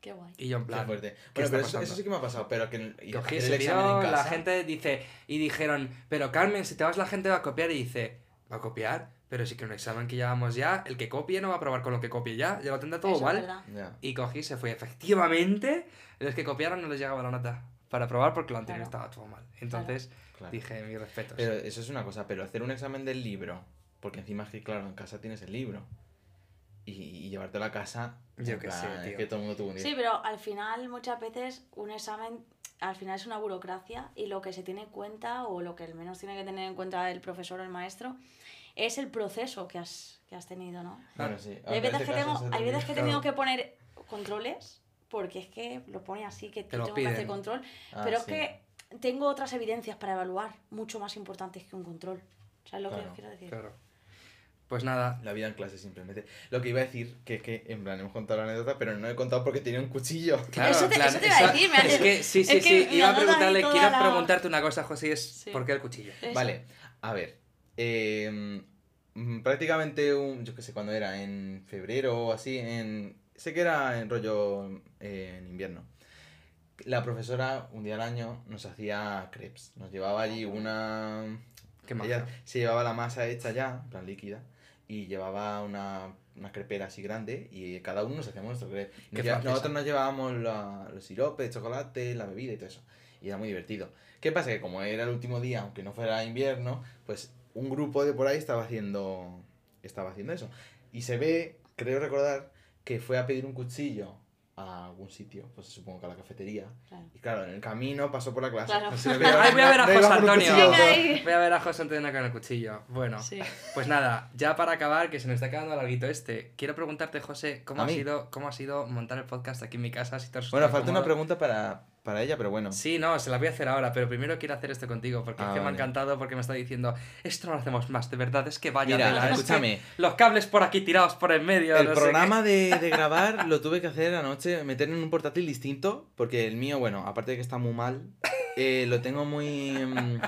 [0.00, 0.32] Qué guay.
[0.38, 1.14] Y yo en Qué plan, fuerte.
[1.34, 3.52] ¿qué Bueno, pero eso, eso sí que me ha pasado, pero que y Cogí, el
[3.54, 7.28] examen en la casa- gente dice, y dijeron, pero Carmen, si te vas la gente
[7.28, 8.18] va a copiar y dice,
[8.52, 9.10] ¿va a copiar?
[9.28, 11.82] Pero sí que un examen que llevamos ya, el que copie no va a probar
[11.82, 13.96] con lo que copie ya, ya lo tendrá todo Eso es mal.
[14.00, 14.70] Y cogí, se fue.
[14.70, 15.86] Efectivamente,
[16.20, 19.06] los que copiaron no les llegaba la nota para probar porque lo anterior Claro.
[19.06, 19.44] estaba todo mal.
[19.60, 20.52] Entonces Claro.
[20.52, 21.34] dije, mis respetos.
[21.36, 23.64] Pero eso es una cosa, pero hacer un examen del libro,
[24.00, 25.82] porque encima es que, claro, en casa tienes el libro.
[26.84, 29.74] Y, y llevártelo a casa, Yo plan, sé, es que todo el mundo tuvo un
[29.74, 29.82] día.
[29.82, 32.44] Sí, pero al final muchas veces un examen
[32.78, 35.84] al final es una burocracia y lo que se tiene en cuenta o lo que
[35.84, 38.14] al menos tiene que tener en cuenta el profesor o el maestro
[38.76, 41.00] es el proceso que has, que has tenido, ¿no?
[41.16, 41.58] Bueno, sí.
[41.66, 43.22] Hay veces, este que tengo, hay veces que he tenido Claro.
[43.22, 43.76] que poner
[44.08, 47.26] controles porque es que lo pone así que Te tengo que hacer piden.
[47.26, 47.62] control,
[47.92, 48.24] Ah, pero sí.
[48.32, 48.60] es que
[49.00, 52.22] tengo otras evidencias para evaluar mucho más importantes que un control.
[52.68, 53.48] ¿Sabes lo que Claro, os quiero decir?
[53.48, 53.72] Claro.
[54.68, 56.26] Pues nada, La vida en clase simplemente.
[56.50, 58.96] Lo que iba a decir, que es que, en plan, hemos contado la anécdota, pero
[58.98, 60.38] no he contado porque tenía un cuchillo.
[60.50, 62.64] claro, Eso te- plan, eso te iba a decir, me Es que sí, sí, es
[62.64, 62.96] que sí.
[62.96, 65.50] Iba a preguntarle, quiero la- preguntarte una cosa, José, y es Sí.
[65.50, 66.12] ¿por qué el cuchillo?
[66.20, 66.34] Eso.
[66.34, 66.64] Vale,
[67.00, 67.38] a ver.
[67.76, 68.60] Eh,
[69.14, 73.60] mm, prácticamente, un, yo qué sé, cuando era en febrero o así, en, sé que
[73.60, 75.82] era en rollo eh, en invierno.
[76.84, 79.72] La profesora, un día al año, nos hacía crepes.
[79.76, 81.38] Nos llevaba allí una...
[81.86, 81.94] Qué.
[81.94, 84.42] Ella se llevaba la masa hecha ya, en plan líquida,
[84.88, 88.92] y llevaba una, una crepera así grande y cada uno nos hacíamos nuestro crepe.
[89.44, 92.82] Nosotros nos llevábamos la- los siropes, chocolate, la bebida y todo eso.
[93.22, 93.88] Y era muy divertido.
[94.20, 94.50] ¿Qué pasa?
[94.50, 98.26] Que como era el último día, aunque no fuera invierno, pues un grupo de por
[98.26, 99.40] ahí estaba haciendo,
[99.82, 100.48] estaba haciendo eso.
[100.92, 102.52] Y se ve, creo recordar,
[102.84, 104.14] que fue a pedir un cuchillo
[104.56, 106.66] a algún sitio, pues supongo que a la cafetería.
[106.88, 107.04] Claro.
[107.14, 108.72] Y claro, en el camino pasó por la clase.
[108.72, 108.90] Claro.
[108.90, 110.54] Voy a ver a José Antonio.
[111.24, 112.82] Voy a ver a José Antonio con el cuchillo.
[112.88, 113.40] Bueno, Sí.
[113.74, 117.62] pues nada, ya para acabar, que se nos está quedando larguito este, quiero preguntarte, José,
[117.64, 120.18] ¿cómo ¿A ha, sido, ¿cómo ha sido montar el podcast aquí en mi casa?
[120.18, 122.72] Si te has Bueno, falta una pregunta para, para ella, pero bueno.
[122.72, 125.42] Sí, no, se la voy a hacer ahora, pero primero quiero hacer esto contigo, porque
[125.42, 128.10] Ah, es que me ha encantado, porque me está diciendo, esto no lo hacemos más,
[128.10, 129.80] de verdad, es que vaya Mira, tela, es que escúchame.
[129.98, 131.76] los cables por aquí tirados por en medio.
[131.76, 135.46] El no programa de, de grabar lo tuve que hacer anoche, meter en un portátil
[135.46, 138.00] distinto, porque el mío, bueno, aparte de que está muy mal,
[138.56, 140.20] eh, lo tengo muy, mm,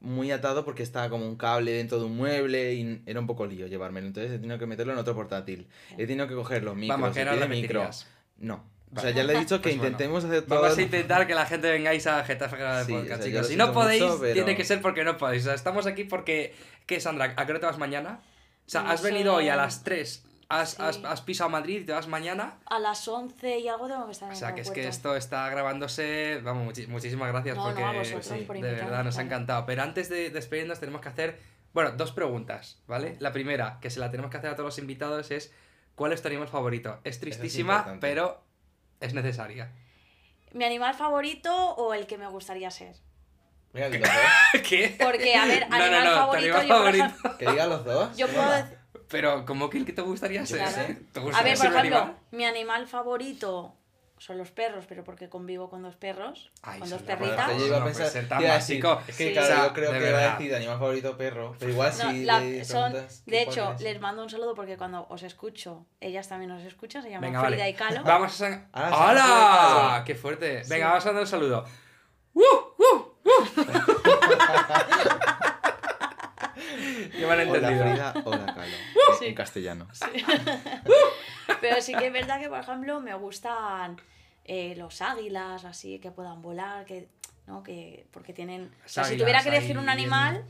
[0.00, 3.46] muy atado porque está como un cable dentro de un mueble y era un poco
[3.46, 4.06] lío llevármelo.
[4.06, 5.66] Entonces he tenido que meterlo en otro portátil.
[5.96, 7.80] He tenido que coger los micros, Vamos, que no pie de micro.
[7.80, 8.06] repetirías.
[8.36, 8.64] No.
[8.96, 9.90] O sea, ya le he dicho que Pues bueno.
[9.92, 10.60] intentemos hacer todo.
[10.62, 13.32] Vamos a intentar que la gente vengáis a Getafe Grada de Sí, Podcast, o sea,
[13.32, 13.48] chicos.
[13.48, 15.42] Si no podéis, mucho, pero- tiene que ser porque no podéis.
[15.42, 16.54] O sea, estamos aquí porque...
[16.86, 17.32] ¿Qué, Sandra?
[17.36, 18.20] ¿A qué hora te vas mañana?
[18.66, 19.10] O sea, No has sé.
[19.10, 20.76] venido hoy a las 3, has, Sí.
[20.80, 22.58] has, has pisado Madrid y te vas mañana.
[22.66, 25.16] A las 11 y algo tengo que estar en O sea, que es que esto
[25.16, 26.40] está grabándose.
[26.44, 29.22] Vamos, muchi- muchísimas gracias No, no, porque a vosotros sí, por de verdad nos ha
[29.22, 29.64] encantado.
[29.66, 31.38] Pero antes de despedirnos tenemos que hacer,
[31.72, 33.16] bueno, dos preguntas, ¿vale?
[33.18, 35.52] La primera, que se la tenemos que hacer a todos los invitados, es
[35.94, 37.00] ¿cuál es tu animal favorito?
[37.04, 38.06] Es tristísima, importante.
[38.06, 38.42] pero
[39.04, 39.70] es necesaria.
[40.52, 42.96] ¿Mi animal favorito o el que me gustaría ser?
[43.72, 44.62] Los dos.
[44.68, 44.96] ¿Qué?
[45.00, 47.04] Porque, a ver, No, no, animal no, tu favorito, animal yo favorito.
[47.04, 48.16] ejemplo- Que diga los dos.
[48.16, 48.78] Yo puedo decir...
[49.08, 50.58] Pero, ¿cómo que el que te gustaría ser?
[50.58, 50.94] Claro.
[51.12, 52.16] ¿Te A ver, por ser ejemplo, animal?
[52.30, 53.76] mi animal favorito
[54.18, 57.56] son los perros, pero porque convivo con dos perros, Ay, con dos perritas.
[57.58, 59.02] Yo iba a pensar, básico.
[59.08, 59.32] Es que, Sí.
[59.32, 60.38] claro, O sea, yo creo de que iba a verdad.
[60.38, 62.92] decir animal favorito perro, pero igual No, si la- le son,
[63.26, 63.80] de hecho, es.
[63.82, 67.40] les mando un saludo porque cuando os escucho, ellas también os escuchan, se llaman Venga,
[67.44, 67.70] Frida vale.
[67.70, 68.02] y Calo.
[68.04, 68.36] Vamos a...
[68.36, 69.98] san- Ah, sí, ¡Hala!
[69.98, 70.04] sí.
[70.06, 70.62] ¡Qué fuerte!
[70.68, 70.80] Venga, Sí.
[70.82, 71.64] vamos a dar un saludo.
[72.34, 72.40] ¡Uh!
[72.40, 73.14] ¡Uh!
[73.24, 73.30] ¡Uh!
[77.18, 77.84] Ya me han Hola entendido.
[77.84, 78.76] Frida, hola Calo.
[79.18, 79.26] Sí.
[79.26, 79.86] En castellano.
[81.60, 83.96] Pero sí que es verdad que, por ejemplo, me gustan
[84.44, 87.08] eh, los águilas, así, que puedan volar, que,
[87.46, 87.62] ¿no?
[87.62, 88.70] que, porque tienen...
[88.84, 90.44] o sea, si tuviera que elegir un animal,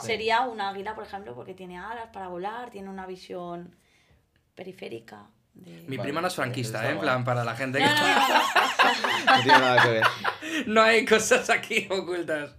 [0.00, 3.76] sería un águila, por ejemplo, porque tiene alas para volar, tiene una visión
[4.54, 5.26] periférica.
[5.54, 5.70] De...
[5.88, 6.92] Mi Vale, prima no es eso franquista, ¿eh?
[6.92, 7.92] En plan, para la gente No, que...
[7.92, 9.26] no, no, no.
[9.36, 10.04] No tiene nada que ver.
[10.66, 12.54] No hay cosas aquí ocultas.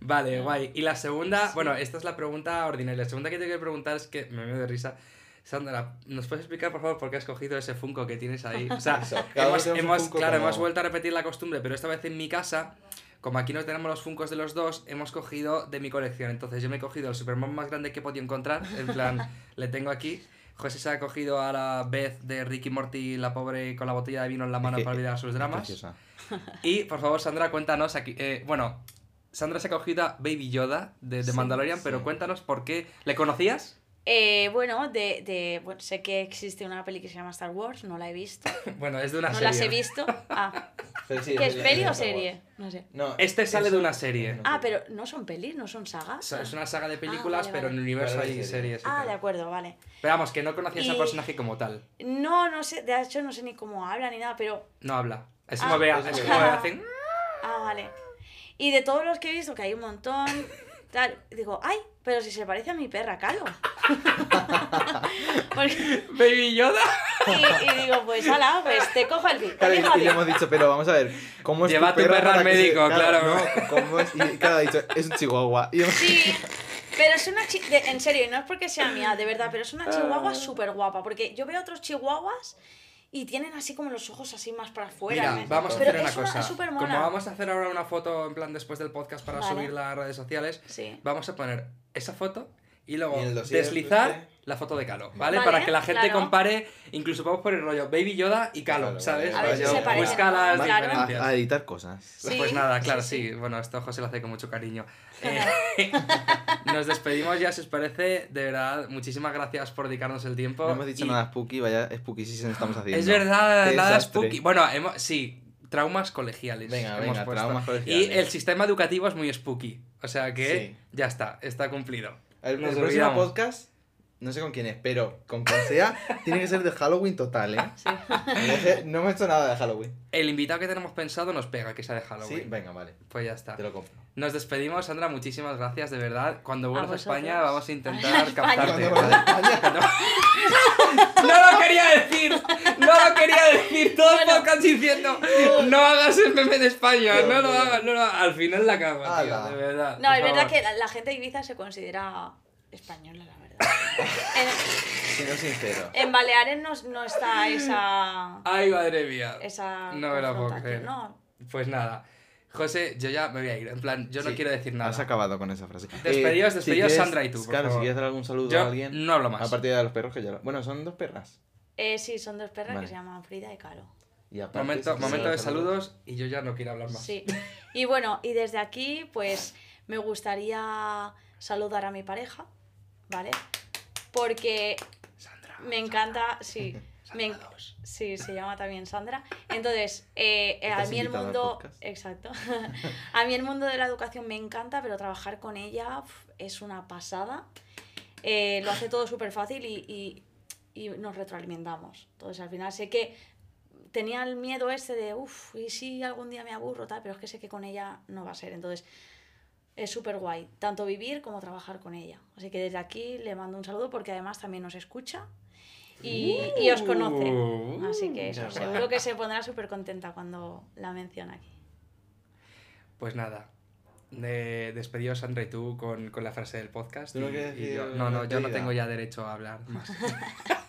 [0.00, 0.70] Vale, guay.
[0.74, 3.04] Y la segunda, bueno, esta es la pregunta ordinaria.
[3.04, 4.96] La segunda que te quiero preguntar es que me veo de risa.
[5.44, 8.68] Sandra, ¿nos puedes explicar, por favor, por qué has cogido ese Funko que tienes ahí?
[8.70, 9.02] O sea,
[9.34, 12.28] hemos, hemos- claro, como- hemos vuelto a repetir la costumbre, pero esta vez en mi
[12.28, 12.76] casa,
[13.20, 16.30] como aquí no tenemos los Funkos de los dos, hemos cogido de mi colección.
[16.30, 18.62] Entonces yo me he cogido el Superman más grande que he podido encontrar.
[18.78, 20.22] En plan, le tengo aquí.
[20.54, 24.22] José se ha cogido a la Beth de Ricky Morty, la pobre, con la botella
[24.22, 25.60] de vino en la mano para olvidar sus dramas.
[25.66, 25.94] preciosa.
[26.62, 28.14] Y por favor, Sandra, cuéntanos aquí.
[28.18, 28.82] eh, bueno,
[29.32, 31.82] Sandra se ha cogido a Baby Yoda de, de Sí, Mandalorian, sí.
[31.84, 32.86] pero cuéntanos por qué.
[33.04, 33.78] ¿Le conocías?
[34.04, 37.84] Eh, bueno, de, de, bueno, sé que existe una peli que se llama Star Wars,
[37.84, 38.50] no la he visto.
[38.78, 39.48] Bueno, es de una No serie.
[39.48, 40.04] las he visto.
[40.28, 40.70] Ah,
[41.22, 42.40] sí, ¿qué es de- peli o serie?
[42.58, 42.84] No sé.
[42.92, 44.34] No, Este sale de una serie.
[44.34, 46.32] no Ah, pero no son pelis, no son sagas.
[46.32, 48.78] es una saga de películas, vale, pero en el universo Pero de hay serie.
[48.78, 48.82] series.
[48.84, 49.06] Ah, tal.
[49.06, 49.76] de acuerdo, vale.
[50.00, 51.84] Pero vamos, que no conocías al Y- personaje como tal.
[52.00, 54.66] No, no sé, de hecho no sé ni cómo habla ni nada, pero...
[54.80, 55.26] No habla.
[55.48, 56.84] Es Ah, como vea, es es que- como hacen.
[57.42, 57.90] Ah, vale.
[58.58, 60.26] Y de todos los que he visto, que hay un montón,
[60.92, 63.44] tal, digo, ay, pero si se parece a mi perra, Calo.
[65.54, 66.80] Porque- Baby Yoda.
[67.26, 67.30] y,
[67.70, 69.56] y digo, pues ala, pues te cojo el pico.
[69.58, 71.12] Claro, y, le hemos dicho, pero vamos a ver,
[71.42, 73.34] ¿cómo es Lleva tu perra perra al se- médico, claro.
[73.34, 74.14] No, ¿cómo es?
[74.14, 75.68] Y claro, ha dicho, es un chihuahua.
[75.72, 76.34] Y hemos- Sí,
[76.96, 79.62] pero es una chihuahua, en serio, y no es porque sea mía, de verdad, pero
[79.62, 79.90] es una Ah.
[79.90, 82.56] chihuahua súper guapa, porque yo veo otros chihuahuas
[83.14, 85.22] y tienen así como los ojos así más para afuera.
[85.32, 86.56] Mira, ¿me- vamos a pero hacer una es cosa.
[86.66, 89.52] Como vamos a hacer ahora una foto en plan después del podcast para Vale.
[89.54, 90.98] subirla a redes sociales, Sí.
[91.04, 92.48] vamos a poner esa foto
[92.86, 94.26] y luego Y deslizar.
[94.44, 95.38] La foto de Calo, ¿vale?
[95.38, 96.18] Vale, para que la gente claro.
[96.18, 99.34] compare, incluso podemos poner el rollo Baby Yoda y Calo, Claro, ¿sabes?
[99.34, 100.86] A ver si se busca las Claro.
[100.88, 101.20] diferencias.
[101.22, 102.04] a, a editar cosas.
[102.04, 103.34] Sí, Pues nada, claro, sí, sí, sí.
[103.36, 104.84] Bueno, esto José lo hace con mucho cariño.
[105.22, 105.38] Eh,
[106.66, 108.28] nos despedimos ya, si os parece.
[108.30, 110.64] De verdad, muchísimas gracias por dedicarnos el tiempo.
[110.66, 112.98] No hemos dicho Y- nada spooky, vaya spooky sí estamos haciendo.
[112.98, 114.22] Es verdad, Qué nada desastre.
[114.22, 114.40] spooky.
[114.40, 116.70] Bueno, hemos, sí, traumas colegiales.
[116.70, 117.42] Venga, hemos venga, puesto.
[117.44, 118.16] traumas Y colegiales.
[118.16, 119.80] el sistema educativo es muy spooky.
[120.02, 120.76] O sea que Sí.
[120.92, 122.16] ya está, está cumplido.
[122.42, 123.68] El, Nos el próximo podcast,
[124.22, 127.56] no sé con quién es, pero con quien sea, tiene que ser de Halloween total,
[127.58, 127.70] ¿eh?
[127.74, 127.88] Sí.
[128.84, 129.92] No hemos hecho nada de Halloween.
[130.12, 132.38] El invitado que tenemos pensado nos pega que sea de Halloween.
[132.42, 132.94] Sí, venga, vale.
[133.08, 133.56] Pues ya está.
[133.56, 133.92] Te lo compro.
[134.14, 135.08] Nos despedimos, Sandra.
[135.08, 136.38] Muchísimas gracias, de verdad.
[136.42, 136.94] Cuando vuelvas a.
[136.96, 138.56] España, vamos a intentar España.
[138.56, 138.90] captarte.
[141.22, 142.32] No lo quería decir,
[142.78, 143.96] no lo quería decir.
[143.96, 145.18] Todo el podcast diciendo,
[145.64, 148.14] no hagas el meme de España, Dios no lo hagas, no lo hagas.
[148.22, 149.98] Al final la cago, tío, de verdad.
[149.98, 152.32] No, es verdad que la, la gente de Ibiza se considera
[152.70, 153.41] española, la verdad.
[155.16, 155.90] Siendo sincero.
[155.92, 159.38] en Baleares no, no está esa, Ay, madre mía.
[159.42, 160.82] esa No me lo puedo creer.
[160.82, 161.16] No,
[161.50, 162.04] Pues nada.
[162.52, 163.68] José, yo ya me voy a ir.
[163.68, 164.90] En plan, yo no quiero decir nada.
[164.90, 165.88] Has acabado con esa frase.
[166.02, 167.80] Despedidos, Eh, despedidos, Sandra y tú, por Claro, favor.
[167.80, 169.06] si quieres dar algún saludo Yo a alguien.
[169.06, 169.40] no hablo más.
[169.48, 170.40] A partir de los perros que ya lo...
[170.40, 171.40] Bueno, son dos perras.
[171.78, 172.80] Eh, sí, son dos perras Vale.
[172.86, 173.86] que se llaman Frida y Caro.
[174.30, 177.02] Y aparte, Momento, momento de dar saludos y yo ya no quiero hablar más.
[177.02, 177.24] Sí.
[177.74, 179.54] Y bueno, y desde aquí, pues
[179.86, 182.44] me gustaría saludar a mi pareja,
[183.08, 183.30] ¿vale?
[184.12, 184.76] Porque
[185.16, 185.58] Sandra.
[185.60, 187.76] me encanta, sí, Sandra dos.
[187.82, 189.24] sí, se llama también Sandra.
[189.48, 192.30] Entonces, eh, eh, a mí el mundo, exacto,
[193.12, 196.02] a mí el mundo de la educación me encanta, pero trabajar con ella
[196.38, 197.46] es una pasada.
[198.22, 200.22] Eh, lo hace todo súper fácil y, y-
[200.74, 202.08] y nos retroalimentamos.
[202.12, 203.14] Entonces, al final sé que
[203.90, 207.20] tenía el miedo este de, uff, y si algún día me aburro, tal, pero es
[207.20, 208.52] que sé que con ella no va a ser.
[208.52, 208.86] Entonces,
[209.76, 212.18] es súper guay, tanto vivir como trabajar con ella.
[212.36, 215.26] Así que desde aquí le mando un saludo porque además también nos escucha
[216.02, 217.30] y, y os conoce.
[217.30, 221.48] Uh, Así que eso, seguro que se pondrá súper contenta cuando la menciona aquí.
[222.98, 223.48] Pues nada.
[224.10, 227.14] De despedidos Sandra y tú con, con la frase del podcast.
[227.14, 229.90] ¿Tú no y- y yo- no, no, yo no tengo ya derecho a hablar más.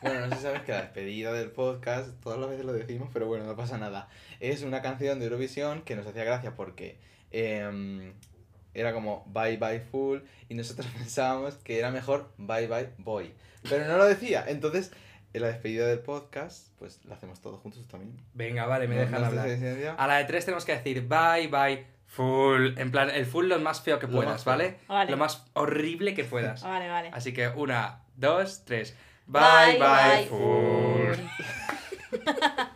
[0.02, 3.10] Bueno, no sé si sabes que la despedida del podcast, todas las veces lo decimos,
[3.14, 4.10] pero bueno, no pasa nada.
[4.42, 7.00] Es una canción de Eurovisión que nos hacía gracia porque
[7.32, 8.12] em,
[8.74, 10.20] era como Bye Bye Full
[10.50, 13.34] y nosotros pensábamos que era mejor Bye Bye Boy.
[13.70, 14.44] Pero no lo decía.
[14.48, 14.92] Entonces,
[15.34, 18.16] en la despedida del podcast, pues la hacemos todos juntos también.
[18.34, 19.48] Venga, vale, me ¿No- dejan no hablar.
[19.98, 22.78] A la de tres tenemos que decir bye, bye, full.
[22.78, 24.44] En plan, el full lo más feo que puedas.
[24.46, 24.78] ¿vale?
[24.88, 25.10] Vale.
[25.12, 26.62] Lo más horrible que puedas.
[26.74, 27.10] Vale, vale.
[27.14, 28.96] Así que una, dos, tres.
[29.26, 31.14] Bye, bye, full.